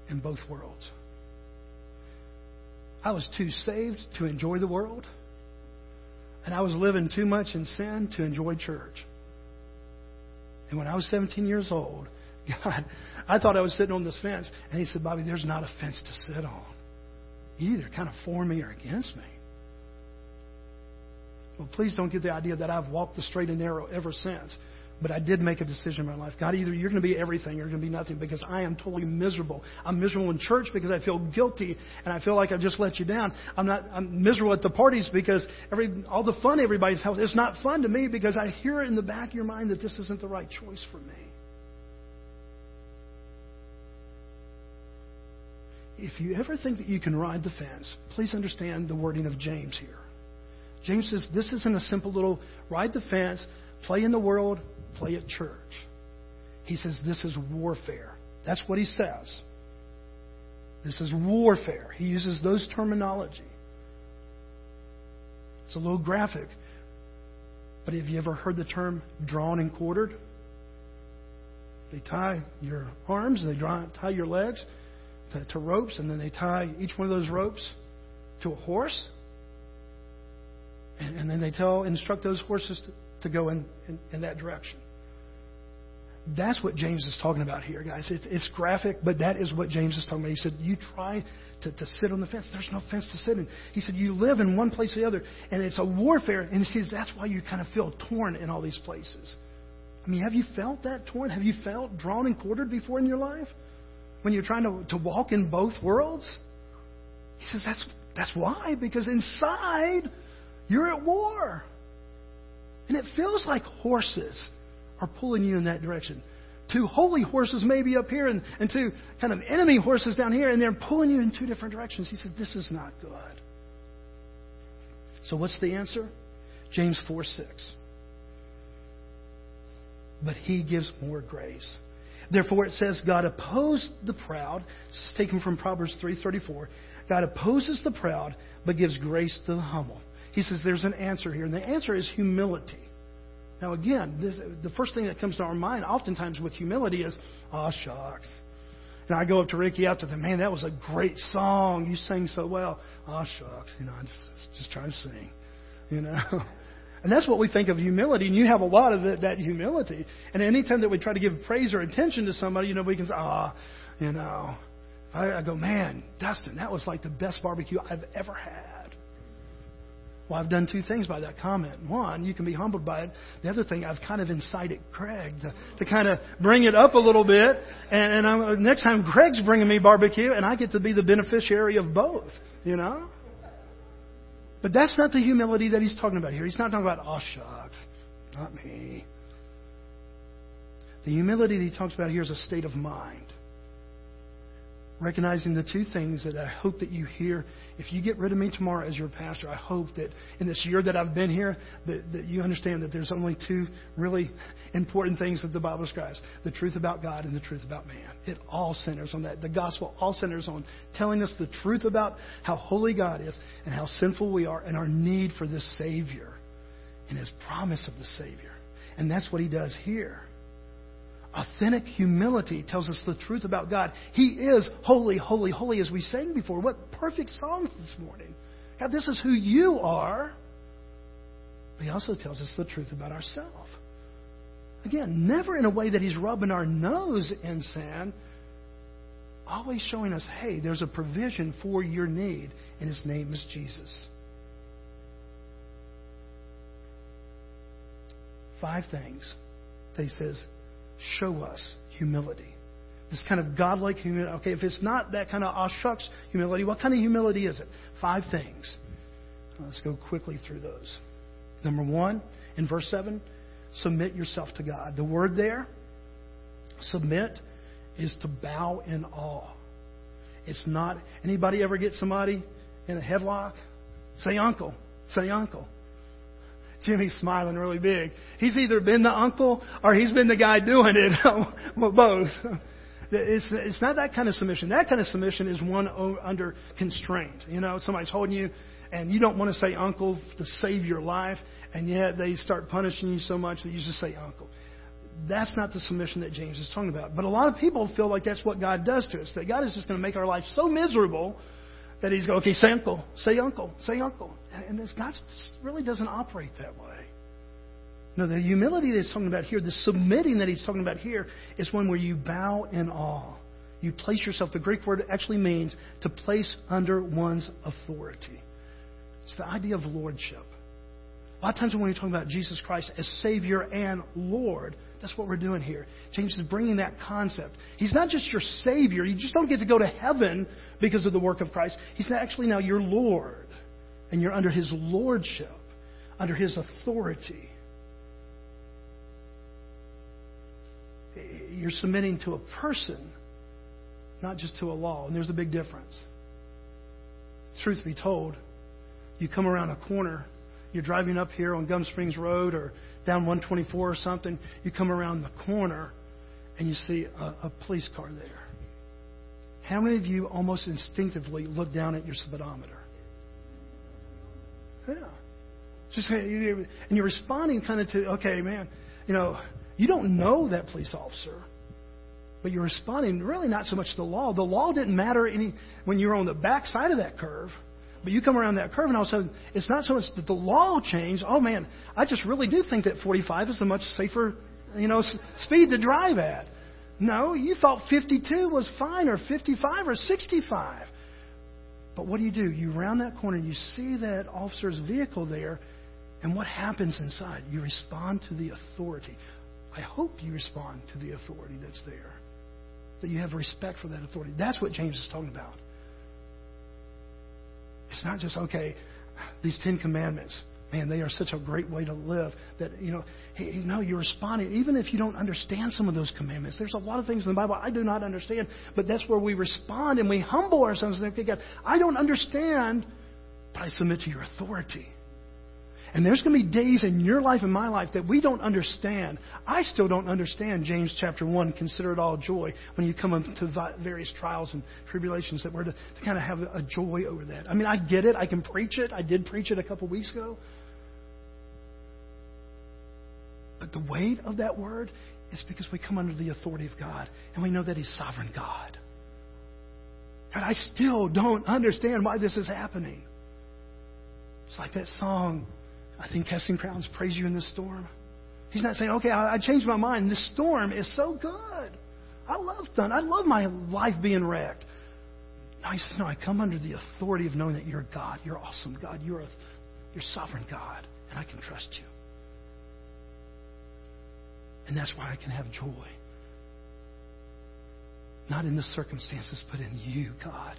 [0.08, 0.88] in both worlds.
[3.04, 5.04] I was too saved to enjoy the world,
[6.46, 9.04] and I was living too much in sin to enjoy church.
[10.70, 12.08] And when I was 17 years old,
[12.64, 12.84] God,
[13.28, 14.50] I thought I was sitting on this fence.
[14.70, 16.74] And He said, Bobby, there's not a fence to sit on.
[17.58, 19.24] You either kind of for me or against me.
[21.58, 24.56] Well, please don't get the idea that I've walked the straight and narrow ever since.
[25.02, 26.34] But I did make a decision in my life.
[26.38, 28.62] God, either you're going to be everything or you're going to be nothing because I
[28.62, 29.64] am totally miserable.
[29.84, 32.98] I'm miserable in church because I feel guilty and I feel like I've just let
[32.98, 33.32] you down.
[33.56, 33.84] I'm not.
[33.92, 37.20] I'm miserable at the parties because every all the fun everybody's having.
[37.20, 39.80] It's not fun to me because I hear in the back of your mind that
[39.80, 41.14] this isn't the right choice for me.
[45.96, 49.38] If you ever think that you can ride the fence, please understand the wording of
[49.38, 49.98] James here.
[50.84, 53.46] James says this isn't a simple little ride the fence,
[53.82, 54.60] play in the world,
[55.00, 55.72] play at church.
[56.64, 58.14] He says this is warfare.
[58.46, 59.40] That's what he says.
[60.84, 61.90] This is warfare.
[61.96, 63.42] He uses those terminology.
[65.66, 66.48] It's a little graphic.
[67.84, 70.14] But have you ever heard the term drawn and quartered?
[71.92, 74.64] They tie your arms, they draw, tie your legs
[75.32, 77.68] to, to ropes, and then they tie each one of those ropes
[78.42, 79.08] to a horse.
[81.00, 84.38] And, and then they tell, instruct those horses to, to go in, in, in that
[84.38, 84.78] direction.
[86.36, 88.10] That's what James is talking about here, guys.
[88.10, 90.30] It, it's graphic, but that is what James is talking about.
[90.30, 91.24] He said, You try
[91.62, 92.48] to, to sit on the fence.
[92.52, 93.48] There's no fence to sit in.
[93.72, 96.42] He said, You live in one place or the other, and it's a warfare.
[96.42, 99.34] And he says, That's why you kind of feel torn in all these places.
[100.06, 101.30] I mean, have you felt that torn?
[101.30, 103.48] Have you felt drawn and quartered before in your life?
[104.22, 106.38] When you're trying to, to walk in both worlds?
[107.38, 110.10] He says, That's, that's why, because inside,
[110.68, 111.64] you're at war.
[112.88, 114.50] And it feels like horses
[115.00, 116.22] are pulling you in that direction.
[116.72, 120.50] Two holy horses maybe up here and, and two kind of enemy horses down here,
[120.50, 122.08] and they're pulling you in two different directions.
[122.08, 123.40] He said, This is not good.
[125.24, 126.08] So what's the answer?
[126.72, 127.72] James 4 6.
[130.24, 131.76] But he gives more grace.
[132.30, 134.64] Therefore it says God opposed the proud.
[134.88, 136.68] This is taken from Proverbs 3:34.
[137.08, 140.00] God opposes the proud but gives grace to the humble.
[140.32, 142.78] He says there's an answer here, and the answer is humility.
[143.60, 147.16] Now, again, this, the first thing that comes to our mind oftentimes with humility is,
[147.52, 148.30] oh, shucks.
[149.08, 151.86] And I go up to Ricky after the man, that was a great song.
[151.90, 152.80] You sang so well.
[153.06, 153.72] Oh, shucks.
[153.78, 155.30] You know, I'm just, just trying to sing.
[155.90, 156.20] You know?
[157.02, 159.38] And that's what we think of humility, and you have a lot of that, that
[159.38, 160.04] humility.
[160.34, 162.94] And anytime that we try to give praise or attention to somebody, you know, we
[162.94, 164.54] can say, ah, oh, you know.
[165.12, 168.69] I, I go, man, Dustin, that was like the best barbecue I've ever had.
[170.30, 171.90] Well, I've done two things by that comment.
[171.90, 173.10] One, you can be humbled by it.
[173.42, 176.94] The other thing, I've kind of incited Craig to, to kind of bring it up
[176.94, 177.56] a little bit.
[177.90, 181.02] And, and I'm, next time, Craig's bringing me barbecue, and I get to be the
[181.02, 182.30] beneficiary of both,
[182.62, 183.08] you know?
[184.62, 186.44] But that's not the humility that he's talking about here.
[186.44, 187.82] He's not talking about, oh, shucks,
[188.34, 189.04] not me.
[191.04, 193.26] The humility that he talks about here is a state of mind
[195.00, 197.46] recognizing the two things that I hope that you hear.
[197.78, 200.64] If you get rid of me tomorrow as your pastor, I hope that in this
[200.66, 204.30] year that I've been here, that, that you understand that there's only two really
[204.74, 208.10] important things that the Bible describes the truth about God and the truth about man.
[208.26, 209.40] It all centers on that.
[209.40, 213.74] The gospel all centers on telling us the truth about how holy God is and
[213.74, 216.34] how sinful we are and our need for this Savior
[217.08, 218.52] and His promise of the Savior.
[218.98, 220.20] And that's what He does here.
[221.32, 223.92] Authentic humility tells us the truth about God.
[224.14, 226.60] He is holy, holy, holy, as we sang before.
[226.60, 228.34] What perfect songs this morning.
[228.80, 230.32] God, this is who you are.
[231.76, 233.70] But He also tells us the truth about ourselves.
[234.84, 238.12] Again, never in a way that He's rubbing our nose in sand,
[239.46, 244.06] always showing us, hey, there's a provision for your need, and His name is Jesus.
[248.60, 249.34] Five things
[249.96, 250.42] that He says
[251.18, 252.54] show us humility.
[253.10, 254.32] This kind of godlike humility.
[254.36, 255.68] Okay, if it's not that kind of aw
[256.30, 257.66] humility, what kind of humility is it?
[258.00, 258.76] Five things.
[259.58, 260.96] Uh, let's go quickly through those.
[261.64, 262.22] Number one,
[262.56, 263.20] in verse 7,
[263.74, 264.96] submit yourself to God.
[264.96, 265.66] The word there,
[266.80, 267.38] submit,
[267.98, 269.50] is to bow in awe.
[270.46, 272.42] It's not, anybody ever get somebody
[272.88, 273.54] in a headlock?
[274.24, 274.74] Say uncle.
[275.14, 275.66] Say uncle.
[276.82, 278.12] Jimmy's smiling really big.
[278.38, 281.12] He's either been the uncle or he's been the guy doing it.
[281.76, 282.28] Both.
[283.12, 284.68] It's, it's not that kind of submission.
[284.68, 285.88] That kind of submission is one
[286.22, 287.44] under constraint.
[287.48, 288.50] You know, somebody's holding you
[288.92, 291.38] and you don't want to say uncle to save your life,
[291.72, 294.48] and yet they start punishing you so much that you just say uncle.
[295.28, 297.14] That's not the submission that James is talking about.
[297.14, 299.64] But a lot of people feel like that's what God does to us, that God
[299.64, 301.38] is just going to make our life so miserable
[302.02, 304.34] that he's going, okay, say uncle, say uncle, say uncle.
[304.52, 305.14] And this God
[305.62, 307.06] really doesn't operate that way.
[308.16, 311.26] No, the humility that he's talking about here, the submitting that he's talking about here,
[311.58, 313.36] is one where you bow in awe.
[313.80, 318.40] You place yourself, the Greek word actually means to place under one's authority.
[319.24, 320.44] It's the idea of lordship.
[321.40, 325.16] A lot of times when we're talking about Jesus Christ as Savior and Lord, that's
[325.16, 325.86] what we're doing here.
[326.12, 327.54] James is bringing that concept.
[327.78, 329.04] He's not just your Savior.
[329.04, 330.46] You just don't get to go to heaven
[330.80, 331.78] because of the work of Christ.
[331.94, 333.46] He's actually now your Lord.
[334.12, 335.48] And you're under His Lordship,
[336.18, 337.48] under His authority.
[341.50, 343.12] You're submitting to a person,
[344.22, 345.06] not just to a law.
[345.06, 345.96] And there's a big difference.
[347.62, 348.36] Truth be told,
[349.18, 350.26] you come around a corner,
[350.72, 352.72] you're driving up here on Gum Springs Road or
[353.06, 355.92] down 124 or something, you come around the corner
[356.58, 358.50] and you see a, a police car there.
[359.62, 362.78] How many of you almost instinctively look down at your speedometer?
[364.88, 364.94] Yeah.
[365.94, 368.68] Just and you're responding kind of to, okay, man,
[369.06, 369.40] you know,
[369.76, 371.42] you don't know that police officer,
[372.42, 374.32] but you're responding really not so much to the law.
[374.32, 377.50] The law didn't matter any when you were on the back side of that curve.
[378.02, 380.04] But you come around that curve, and all of a sudden, it's not so much
[380.16, 381.22] that the law changed.
[381.26, 384.34] Oh man, I just really do think that 45 is a much safer
[384.76, 385.02] you know,
[385.38, 386.46] speed to drive at.
[386.98, 390.86] No, you thought 52 was fine, or 55, or 65.
[391.96, 392.50] But what do you do?
[392.50, 395.58] You round that corner, and you see that officer's vehicle there,
[396.22, 397.42] and what happens inside?
[397.50, 399.16] You respond to the authority.
[399.74, 402.12] I hope you respond to the authority that's there.
[403.00, 404.34] That you have respect for that authority.
[404.36, 405.54] That's what James is talking about.
[407.90, 408.76] It's not just, okay,
[409.42, 410.40] these Ten Commandments
[410.72, 413.98] man, they are such a great way to live that, you know, hey, no, you're
[413.98, 414.52] responding.
[414.52, 417.30] Even if you don't understand some of those commandments, there's a lot of things in
[417.30, 421.00] the Bible I do not understand, but that's where we respond and we humble ourselves
[421.00, 422.86] and say, okay, God, I don't understand,
[423.52, 424.86] but I submit to your authority.
[425.92, 428.40] And there's going to be days in your life and my life that we don't
[428.40, 429.18] understand.
[429.46, 433.52] I still don't understand James chapter 1, consider it all joy, when you come into
[433.82, 437.50] various trials and tribulations, that we're to, to kind of have a joy over that.
[437.50, 438.14] I mean, I get it.
[438.14, 438.92] I can preach it.
[438.92, 440.36] I did preach it a couple weeks ago.
[443.58, 444.90] But the weight of that word
[445.32, 448.30] is because we come under the authority of God and we know that He's sovereign
[448.34, 448.78] God.
[450.32, 453.02] God, I still don't understand why this is happening.
[454.48, 455.46] It's like that song,
[456.00, 457.86] I think Casting Crowns praise you in the storm.
[458.50, 460.10] He's not saying, okay, I, I changed my mind.
[460.10, 461.70] This storm is so good.
[462.26, 462.90] I love fun.
[462.90, 464.64] I love my life being wrecked.
[465.62, 468.18] No, he says, no, I come under the authority of knowing that you're God.
[468.24, 469.00] You're awesome God.
[469.04, 469.28] You're a
[469.94, 471.84] you're sovereign God, and I can trust you.
[474.68, 475.86] And that's why I can have joy.
[478.30, 480.56] Not in the circumstances, but in you, God.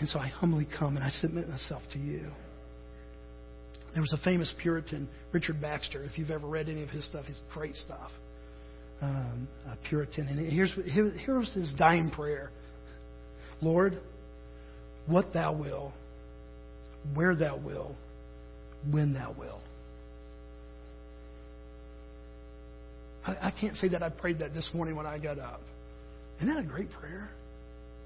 [0.00, 2.26] And so I humbly come and I submit myself to you.
[3.92, 6.04] There was a famous Puritan, Richard Baxter.
[6.04, 8.10] If you've ever read any of his stuff, he's great stuff.
[9.02, 10.28] Um, a Puritan.
[10.28, 12.50] And here's, here was his dying prayer
[13.62, 13.98] Lord,
[15.06, 15.92] what thou will,
[17.14, 17.94] where thou will,
[18.90, 19.60] when thou will.
[23.26, 25.60] I, I can't say that I prayed that this morning when I got up.
[26.40, 27.30] Isn't that a great prayer?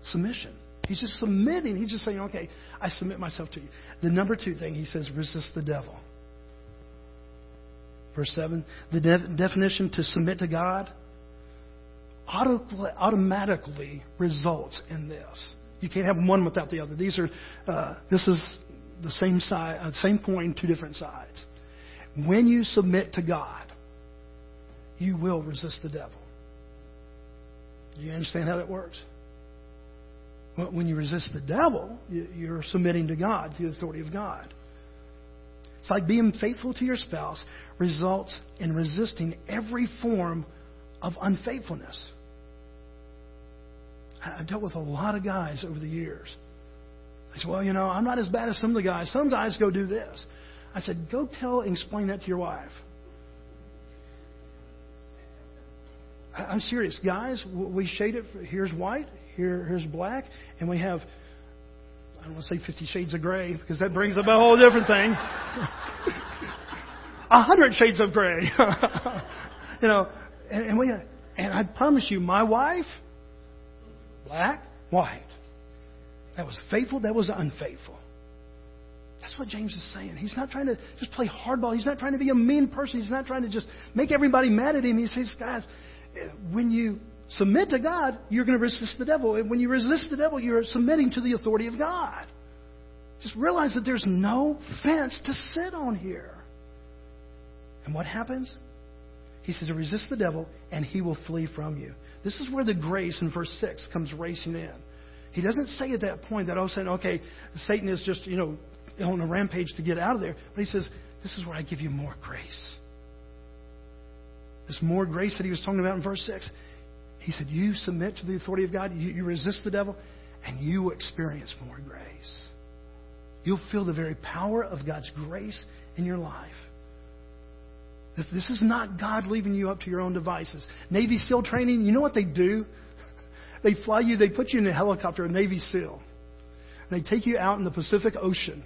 [0.07, 0.55] Submission.
[0.89, 1.77] He's just submitting.
[1.77, 2.49] He's just saying, okay,
[2.81, 3.69] I submit myself to you.
[4.03, 5.97] The number two thing, he says, resist the devil.
[8.15, 10.89] Verse 7, the de- definition to submit to God
[12.33, 12.65] auto-
[12.97, 15.55] automatically results in this.
[15.81, 16.95] You can't have one without the other.
[16.95, 17.29] These are,
[17.67, 18.57] uh, this is
[19.03, 21.45] the same side, uh, same point, two different sides.
[22.27, 23.67] When you submit to God,
[24.99, 26.19] you will resist the devil.
[27.97, 28.99] Do you understand how that works?
[30.57, 34.55] When you resist the devil, you're submitting to God, to the authority of God.
[35.81, 37.45] It's like being faithful to your spouse
[37.79, 40.47] results in resisting every form
[41.03, 42.11] of unfaithfulness.
[44.25, 46.35] I've dealt with a lot of guys over the years.
[47.35, 49.11] I said, well, you know, I'm not as bad as some of the guys.
[49.11, 50.25] Some guys go do this.
[50.75, 52.71] I said, go tell and explain that to your wife.
[56.37, 57.45] I'm serious, guys.
[57.53, 58.25] We shade it.
[58.47, 59.09] Here's white.
[59.37, 60.25] Here, here's black,
[60.61, 61.01] and we have.
[62.21, 64.57] I don't want to say Fifty Shades of Gray because that brings up a whole
[64.57, 65.15] different thing.
[67.31, 68.43] A hundred shades of gray,
[69.83, 70.09] you know,
[70.51, 70.93] and, and we.
[71.37, 72.87] And I promise you, my wife,
[74.27, 75.27] black, white.
[76.37, 77.01] That was faithful.
[77.01, 77.99] That was unfaithful.
[79.21, 80.17] That's what James is saying.
[80.17, 81.75] He's not trying to just play hardball.
[81.75, 83.01] He's not trying to be a mean person.
[83.01, 84.99] He's not trying to just make everybody mad at him.
[84.99, 85.67] He says, guys,
[86.53, 89.37] when you submit to God, you're going to resist the devil.
[89.37, 92.27] And when you resist the devil, you're submitting to the authority of God.
[93.23, 96.35] Just realize that there's no fence to sit on here.
[97.87, 98.55] And what happens?
[99.43, 101.93] He says resist the devil, and he will flee from you.
[102.23, 104.73] This is where the grace in verse 6 comes racing in.
[105.33, 107.21] He doesn't say at that point that oh, a sudden, okay,
[107.67, 108.57] Satan is just, you know,
[109.05, 110.37] on a rampage to get out of there.
[110.55, 110.89] But he says,
[111.23, 112.77] this is where I give you more grace.
[114.67, 116.49] This more grace that he was talking about in verse 6.
[117.25, 119.97] He said, You submit to the authority of God, you, you resist the devil,
[120.47, 122.43] and you will experience more grace.
[123.45, 125.65] You'll feel the very power of God's grace
[125.97, 126.53] in your life.
[128.17, 130.65] This is not God leaving you up to your own devices.
[130.91, 132.65] Navy SEAL training, you know what they do?
[133.63, 136.03] They fly you, they put you in a helicopter, a Navy SEAL.
[136.91, 138.63] And they take you out in the Pacific Ocean.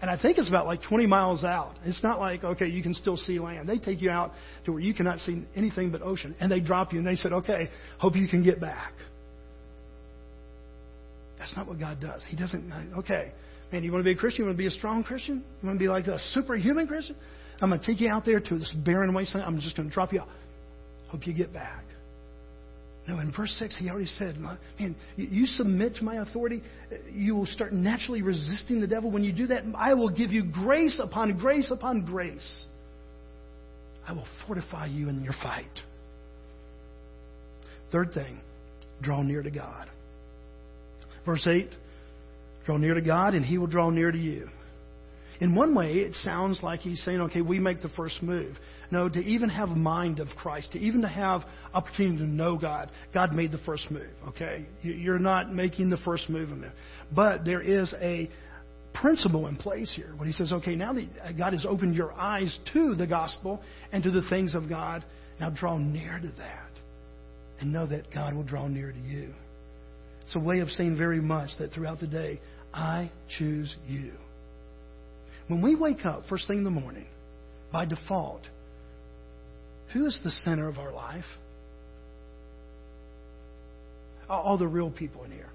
[0.00, 1.74] And I think it's about like 20 miles out.
[1.84, 3.68] It's not like, okay, you can still see land.
[3.68, 4.32] They take you out
[4.64, 6.36] to where you cannot see anything but ocean.
[6.38, 7.68] And they drop you and they said, okay,
[7.98, 8.92] hope you can get back.
[11.38, 12.24] That's not what God does.
[12.28, 13.32] He doesn't, uh, okay,
[13.72, 14.42] man, you want to be a Christian?
[14.42, 15.44] You want to be a strong Christian?
[15.62, 17.16] You want to be like a superhuman Christian?
[17.60, 19.46] I'm going to take you out there to this barren wasteland.
[19.46, 20.28] I'm just going to drop you out.
[21.08, 21.84] Hope you get back.
[23.08, 26.62] No, in verse 6, he already said, Man, you submit to my authority,
[27.10, 29.10] you will start naturally resisting the devil.
[29.10, 32.66] When you do that, I will give you grace upon grace upon grace.
[34.06, 35.66] I will fortify you in your fight.
[37.90, 38.40] Third thing,
[39.00, 39.88] draw near to God.
[41.24, 41.70] Verse 8
[42.66, 44.48] Draw near to God, and He will draw near to you.
[45.40, 48.54] In one way, it sounds like He's saying, okay, we make the first move.
[48.90, 51.42] No, to even have a mind of Christ, to even to have
[51.74, 54.66] opportunity to know God, God made the first move, okay?
[54.82, 56.72] You're not making the first move in it.
[57.14, 58.30] But there is a
[58.94, 62.58] principle in place here when he says, okay, now that God has opened your eyes
[62.72, 63.62] to the gospel
[63.92, 65.04] and to the things of God,
[65.38, 66.70] now draw near to that
[67.60, 69.32] and know that God will draw near to you.
[70.22, 72.40] It's a way of saying very much that throughout the day,
[72.72, 74.12] I choose you.
[75.48, 77.06] When we wake up first thing in the morning,
[77.72, 78.42] by default,
[79.92, 81.24] who is the center of our life?
[84.28, 85.48] All the real people in here.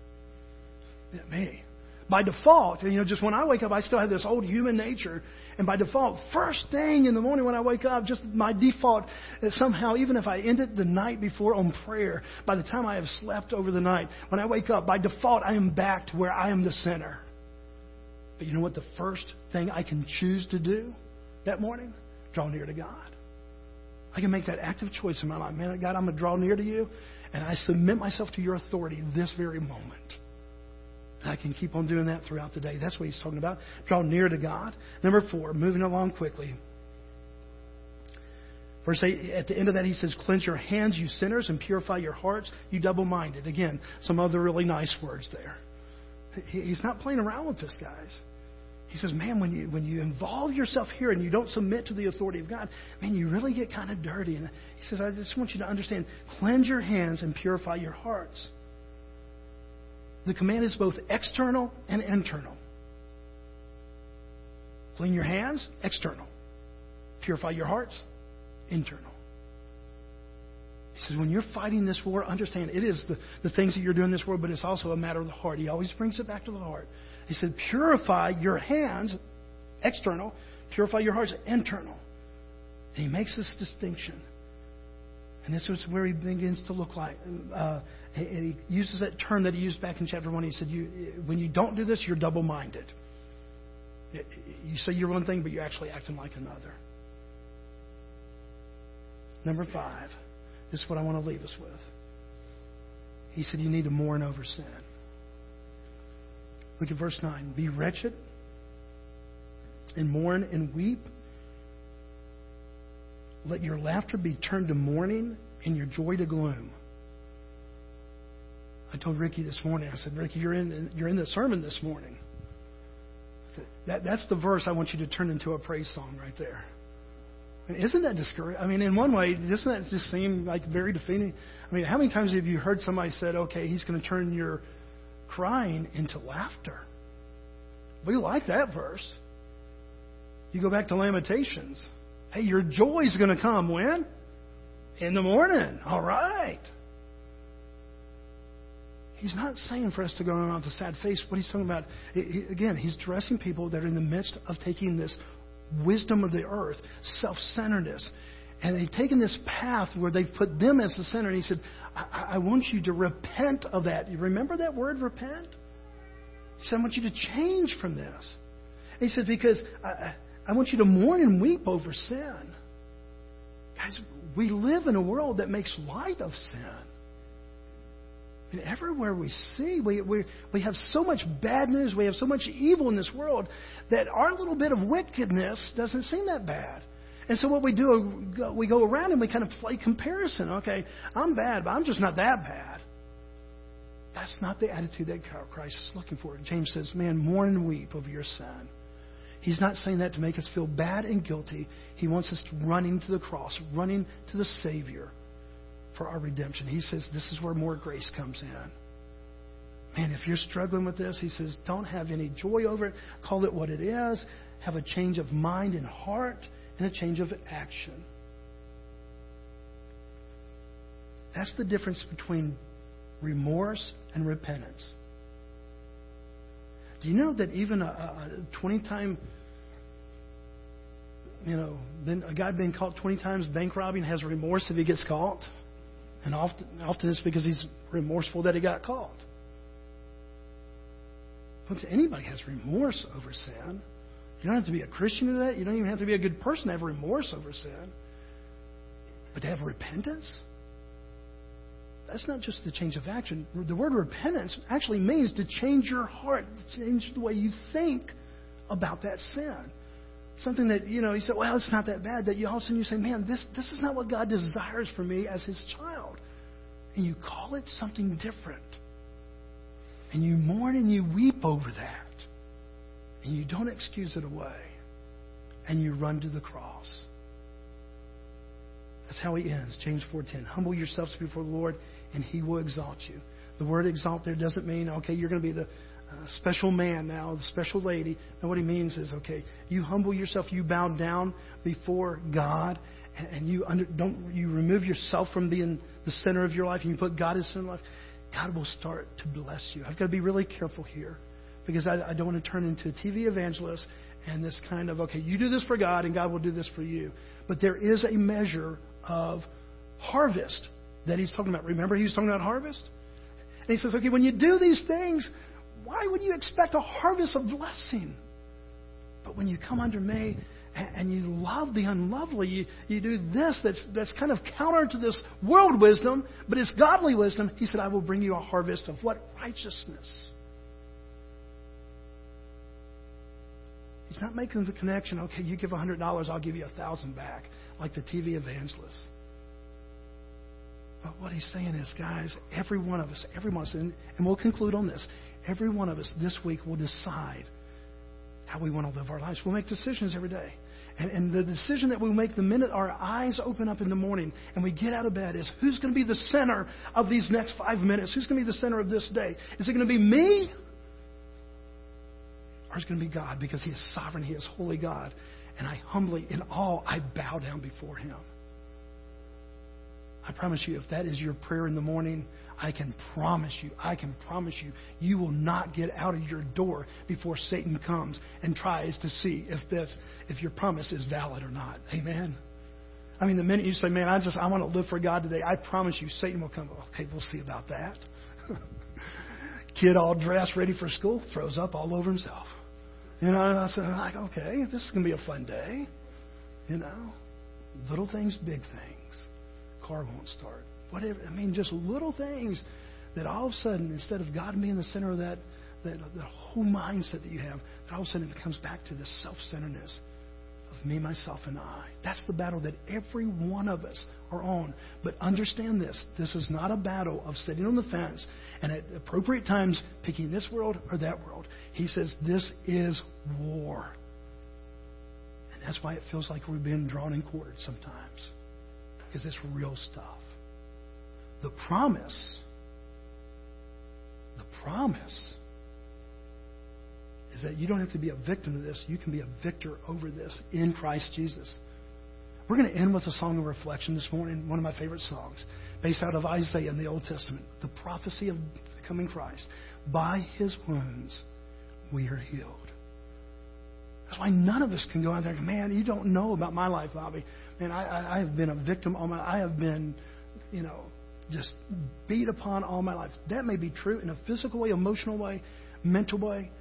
[1.30, 1.64] Me
[2.10, 4.78] by default, you know, just when I wake up, I still have this old human
[4.78, 5.24] nature.
[5.58, 9.06] And by default, first thing in the morning when I wake up, just my default
[9.42, 12.96] is somehow, even if I ended the night before on prayer, by the time I
[12.96, 16.18] have slept over the night, when I wake up, by default, I am back to
[16.18, 17.20] where I am the center.
[18.38, 18.74] But you know what?
[18.74, 20.94] The first thing I can choose to do
[21.46, 21.94] that morning?
[22.34, 23.13] Draw near to God.
[24.16, 25.56] I can make that active choice in my life.
[25.56, 26.88] Man, God, I'm going to draw near to you,
[27.34, 30.14] and I submit myself to your authority this very moment.
[31.26, 32.78] I can keep on doing that throughout the day.
[32.80, 33.58] That's what he's talking about.
[33.88, 34.76] Draw near to God.
[35.04, 36.54] Number four, moving along quickly.
[38.86, 41.60] Verse 8, at the end of that, he says, Cleanse your hands, you sinners, and
[41.60, 43.48] purify your hearts, you double minded.
[43.48, 45.56] Again, some other really nice words there.
[46.48, 48.10] He's not playing around with this, guys.
[48.94, 51.96] He says, Man, when you, when you involve yourself here and you don't submit to
[51.96, 52.70] the authority of God,
[53.02, 54.36] man, you really get kind of dirty.
[54.36, 56.06] And he says, I just want you to understand
[56.38, 58.50] cleanse your hands and purify your hearts.
[60.28, 62.56] The command is both external and internal.
[64.98, 66.28] Clean your hands, external.
[67.26, 68.00] Purify your hearts,
[68.70, 69.10] internal.
[70.94, 73.96] He says, when you're fighting this war, understand it is the, the things that you're
[73.96, 75.58] doing in this world, but it's also a matter of the heart.
[75.58, 76.88] He always brings it back to the heart.
[77.28, 79.16] He said, purify your hands,
[79.84, 80.34] external,
[80.74, 81.96] purify your hearts, internal.
[82.96, 84.22] And he makes this distinction.
[85.46, 87.18] And this is where he begins to look like.
[87.54, 87.82] Uh,
[88.16, 90.44] and he uses that term that he used back in chapter 1.
[90.44, 92.86] He said, you, When you don't do this, you're double minded.
[94.14, 96.74] You say you're one thing, but you're actually acting like another.
[99.44, 100.10] Number five.
[100.72, 101.80] This is what I want to leave us with.
[103.34, 104.66] He said, You need to mourn over sin.
[106.84, 107.54] Look at verse 9.
[107.56, 108.12] Be wretched
[109.96, 111.00] and mourn and weep.
[113.46, 116.72] Let your laughter be turned to mourning and your joy to gloom.
[118.94, 121.80] I told Ricky this morning, I said, Ricky, you're in, you're in the sermon this
[121.82, 122.18] morning.
[123.56, 126.36] Said, that, that's the verse I want you to turn into a praise song right
[126.38, 126.66] there.
[127.70, 128.62] And isn't that discouraging?
[128.62, 131.34] I mean, in one way, doesn't that just seem like very defeating?
[131.72, 134.34] I mean, how many times have you heard somebody said, okay, he's going to turn
[134.34, 134.60] your
[135.36, 136.80] crying into laughter?
[138.06, 139.14] We like that verse.
[140.52, 141.84] You go back to Lamentations.
[142.32, 144.06] Hey, your joy is going to come when?
[145.00, 145.80] In the morning.
[145.86, 146.60] All right.
[149.16, 151.24] He's not saying for us to go around with a sad face.
[151.30, 154.98] What he's talking about, again, he's addressing people that are in the midst of taking
[154.98, 155.18] this
[155.86, 158.10] wisdom of the earth, self centeredness.
[158.64, 161.28] And they've taken this path where they've put them as the center.
[161.28, 161.60] And he said,
[161.94, 164.10] I, I want you to repent of that.
[164.10, 165.50] You remember that word, repent?
[166.60, 168.34] He said, I want you to change from this.
[168.94, 170.16] And he said, because I,
[170.48, 172.54] I want you to mourn and weep over sin.
[173.76, 174.00] Guys,
[174.38, 176.78] we live in a world that makes light of sin.
[178.54, 182.28] And everywhere we see, we, we, we have so much bad news, we have so
[182.28, 183.50] much evil in this world
[183.92, 186.84] that our little bit of wickedness doesn't seem that bad.
[187.30, 190.50] And so what we do, we go around and we kind of play comparison.
[190.50, 192.82] Okay, I'm bad, but I'm just not that bad.
[194.14, 195.22] That's not the attitude that
[195.52, 196.38] Christ is looking for.
[196.46, 198.70] James says, man, mourn and weep over your sin.
[199.42, 201.68] He's not saying that to make us feel bad and guilty.
[201.96, 205.10] He wants us to running to the cross, running to the Savior
[205.98, 206.68] for our redemption.
[206.68, 208.72] He says this is where more grace comes in.
[209.98, 212.94] Man, if you're struggling with this, he says, don't have any joy over it.
[213.28, 214.24] Call it what it is.
[214.66, 216.40] Have a change of mind and heart
[216.78, 218.04] and a change of action.
[221.36, 222.56] That's the difference between
[223.22, 224.94] remorse and repentance.
[227.02, 229.18] Do you know that even a 20 time,
[231.46, 231.78] you know,
[232.28, 235.42] a guy being caught 20 times bank robbing has remorse if he gets caught?
[236.24, 239.12] And often, often it's because he's remorseful that he got caught.
[241.68, 243.82] Folks, anybody has remorse over sin.
[244.44, 245.58] You don't have to be a Christian to that.
[245.58, 247.94] You don't even have to be a good person to have remorse over sin.
[249.34, 250.30] But to have repentance,
[252.08, 253.48] that's not just the change of action.
[253.56, 258.12] The word repentance actually means to change your heart, to change the way you think
[258.70, 259.72] about that sin.
[260.40, 262.26] Something that, you know, you say, well, it's not that bad.
[262.26, 264.28] That you all of a sudden you say, man, this, this is not what God
[264.28, 266.18] desires for me as his child.
[266.98, 268.62] And you call it something different.
[270.12, 272.03] And you mourn and you weep over that.
[273.24, 274.56] And you don't excuse it away.
[275.68, 277.04] And you run to the cross.
[279.06, 279.78] That's how he ends.
[279.84, 280.46] James 4:10.
[280.46, 281.76] Humble yourselves before the Lord,
[282.14, 283.20] and he will exalt you.
[283.60, 285.68] The word exalt there doesn't mean, okay, you're going to be the
[286.14, 288.18] uh, special man now, the special lady.
[288.42, 292.80] No, what he means is, okay, you humble yourself, you bow down before God,
[293.18, 296.82] and, and you under, don't you remove yourself from being the center of your life,
[296.82, 297.82] and you put God as center of life.
[298.34, 299.84] God will start to bless you.
[299.86, 301.18] I've got to be really careful here
[301.66, 303.86] because I, I don't want to turn into a TV evangelist
[304.28, 306.70] and this kind of, okay, you do this for God and God will do this
[306.76, 307.12] for you.
[307.48, 309.42] But there is a measure of
[310.00, 310.68] harvest
[311.08, 311.66] that he's talking about.
[311.66, 312.84] Remember, he was talking about harvest?
[313.62, 315.30] And he says, okay, when you do these things,
[315.84, 318.16] why would you expect a harvest of blessing?
[319.24, 320.38] But when you come under me
[320.76, 324.98] and you love the unlovely, you, you do this that's, that's kind of counter to
[324.98, 327.52] this world wisdom, but it's godly wisdom.
[327.58, 329.18] He said, I will bring you a harvest of what?
[329.36, 330.32] Righteousness.
[334.14, 337.46] He's not making the connection, okay, you give $100, I'll give you a 1000 back,
[337.80, 338.96] like the TV evangelist.
[341.02, 343.92] But what he's saying is, guys, every one of us, every one of us, and,
[344.16, 345.06] and we'll conclude on this,
[345.48, 347.46] every one of us this week will decide
[348.46, 349.42] how we want to live our lives.
[349.44, 350.54] We'll make decisions every day.
[351.00, 353.96] And, and the decision that we make the minute our eyes open up in the
[353.96, 357.10] morning and we get out of bed is who's going to be the center of
[357.10, 358.14] these next five minutes?
[358.14, 359.36] Who's going to be the center of this day?
[359.58, 360.54] Is it going to be me?
[362.78, 365.14] Is going to be God because He is sovereign, He is holy God.
[365.60, 368.16] And I humbly, in awe, I bow down before Him.
[370.28, 372.26] I promise you, if that is your prayer in the morning,
[372.58, 376.44] I can promise you, I can promise you, you will not get out of your
[376.56, 379.96] door before Satan comes and tries to see if this,
[380.30, 381.80] if your promise is valid or not.
[381.94, 382.38] Amen.
[383.20, 385.24] I mean, the minute you say, "Man, I just I want to live for God
[385.24, 386.70] today," I promise you, Satan will come.
[386.94, 387.98] Okay, we'll see about that.
[389.80, 392.48] Kid all dressed, ready for school, throws up all over himself.
[393.24, 395.88] You know, and I said, like, okay, this is gonna be a fun day.
[396.68, 397.14] You know,
[397.90, 399.26] little things, big things.
[399.82, 400.66] Car won't start.
[400.90, 401.22] Whatever.
[401.26, 402.62] I mean, just little things
[403.16, 405.38] that all of a sudden, instead of God being the center of that,
[405.86, 408.84] that, that whole mindset that you have, that all of a sudden it comes back
[408.90, 410.02] to this self-centeredness
[410.78, 411.86] of me, myself, and I.
[412.04, 414.74] That's the battle that every one of us are on.
[415.02, 418.28] But understand this: this is not a battle of sitting on the fence
[418.62, 421.48] and at appropriate times picking this world or that world.
[421.74, 423.02] He says this is
[423.40, 423.92] war.
[425.54, 428.32] And that's why it feels like we've been drawn and quartered sometimes.
[429.08, 430.18] Because it's real stuff.
[431.42, 432.38] The promise,
[434.38, 435.34] the promise
[437.36, 438.84] is that you don't have to be a victim of this.
[438.88, 441.58] You can be a victor over this in Christ Jesus.
[442.48, 445.02] We're going to end with a song of reflection this morning, one of my favorite
[445.02, 445.44] songs,
[445.82, 449.48] based out of Isaiah in the Old Testament, the prophecy of the coming Christ.
[449.92, 451.22] By his wounds
[451.94, 452.50] we are healed.
[454.06, 456.54] That's why none of us can go out there and man, you don't know about
[456.54, 457.26] my life, Bobby.
[457.60, 459.96] Man, I, I, I have been a victim all my I have been,
[460.52, 460.82] you know,
[461.32, 461.54] just
[462.08, 463.12] beat upon all my life.
[463.30, 465.42] That may be true in a physical way, emotional way,
[465.84, 466.52] mental way,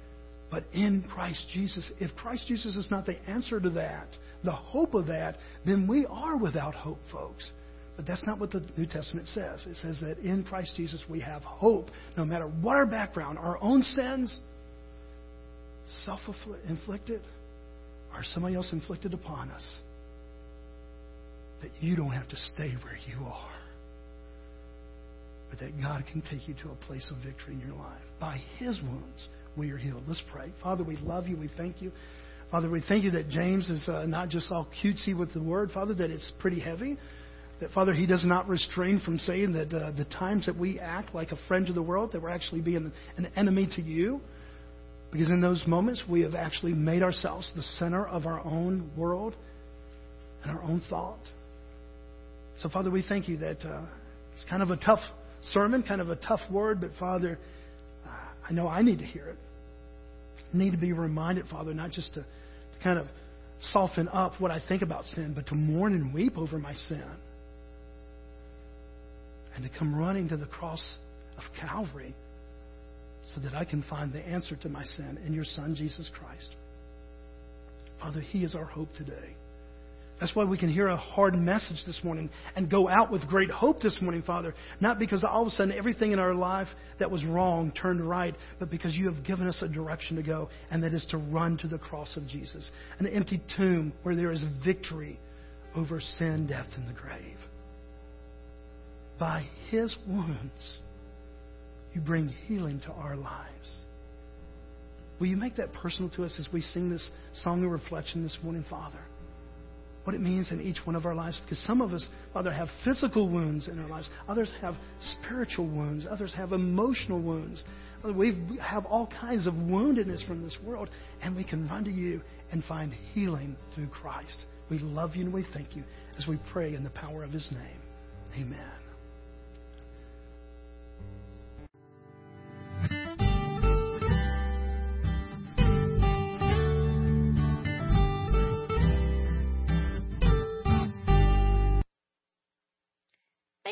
[0.49, 1.91] but in Christ Jesus.
[1.99, 4.07] If Christ Jesus is not the answer to that,
[4.43, 7.51] the hope of that, then we are without hope, folks.
[7.95, 9.65] But that's not what the New Testament says.
[9.67, 13.57] It says that in Christ Jesus we have hope, no matter what our background, our
[13.61, 14.39] own sins,
[16.05, 16.19] self
[16.67, 17.21] inflicted,
[18.13, 19.75] or somebody else inflicted upon us,
[21.61, 23.51] that you don't have to stay where you are.
[25.49, 28.01] But that God can take you to a place of victory in your life.
[28.19, 30.03] By His wounds, we are healed.
[30.07, 30.51] Let's pray.
[30.61, 31.37] Father, we love you.
[31.37, 31.91] We thank you.
[32.53, 35.71] Father, we thank you that James is uh, not just all cutesy with the word,
[35.71, 36.97] Father, that it's pretty heavy.
[37.59, 41.15] That, Father, he does not restrain from saying that uh, the times that we act
[41.15, 44.21] like a friend to the world, that we're actually being an enemy to you.
[45.13, 49.35] Because in those moments, we have actually made ourselves the center of our own world
[50.43, 51.19] and our own thought.
[52.57, 53.83] So, Father, we thank you that uh,
[54.33, 55.01] it's kind of a tough
[55.53, 57.37] sermon, kind of a tough word, but, Father,
[58.07, 58.09] uh,
[58.49, 59.37] I know I need to hear it.
[60.51, 62.25] I need to be reminded, Father, not just to
[62.83, 63.05] kind of
[63.61, 67.05] soften up what I think about sin, but to mourn and weep over my sin.
[69.55, 70.97] And to come running to the cross
[71.37, 72.15] of Calvary
[73.33, 76.55] so that I can find the answer to my sin in your Son, Jesus Christ.
[77.99, 79.35] Father, He is our hope today.
[80.19, 83.49] That's why we can hear a hard message this morning and go out with great
[83.49, 84.53] hope this morning, Father.
[84.79, 86.67] Not because all of a sudden everything in our life
[86.99, 90.49] that was wrong turned right, but because you have given us a direction to go,
[90.71, 92.69] and that is to run to the cross of Jesus.
[92.99, 95.19] An empty tomb where there is victory
[95.75, 97.37] over sin, death, and the grave.
[99.19, 100.81] By his wounds,
[101.93, 103.81] you bring healing to our lives.
[105.19, 108.37] Will you make that personal to us as we sing this song of reflection this
[108.43, 108.99] morning, Father?
[110.03, 111.39] what it means in each one of our lives.
[111.43, 114.09] Because some of us, Father, have physical wounds in our lives.
[114.27, 114.75] Others have
[115.19, 116.05] spiritual wounds.
[116.09, 117.63] Others have emotional wounds.
[118.03, 120.89] We have all kinds of woundedness from this world,
[121.21, 122.21] and we can run to you
[122.51, 124.45] and find healing through Christ.
[124.69, 125.83] We love you and we thank you
[126.17, 127.79] as we pray in the power of his name.
[128.35, 128.82] Amen.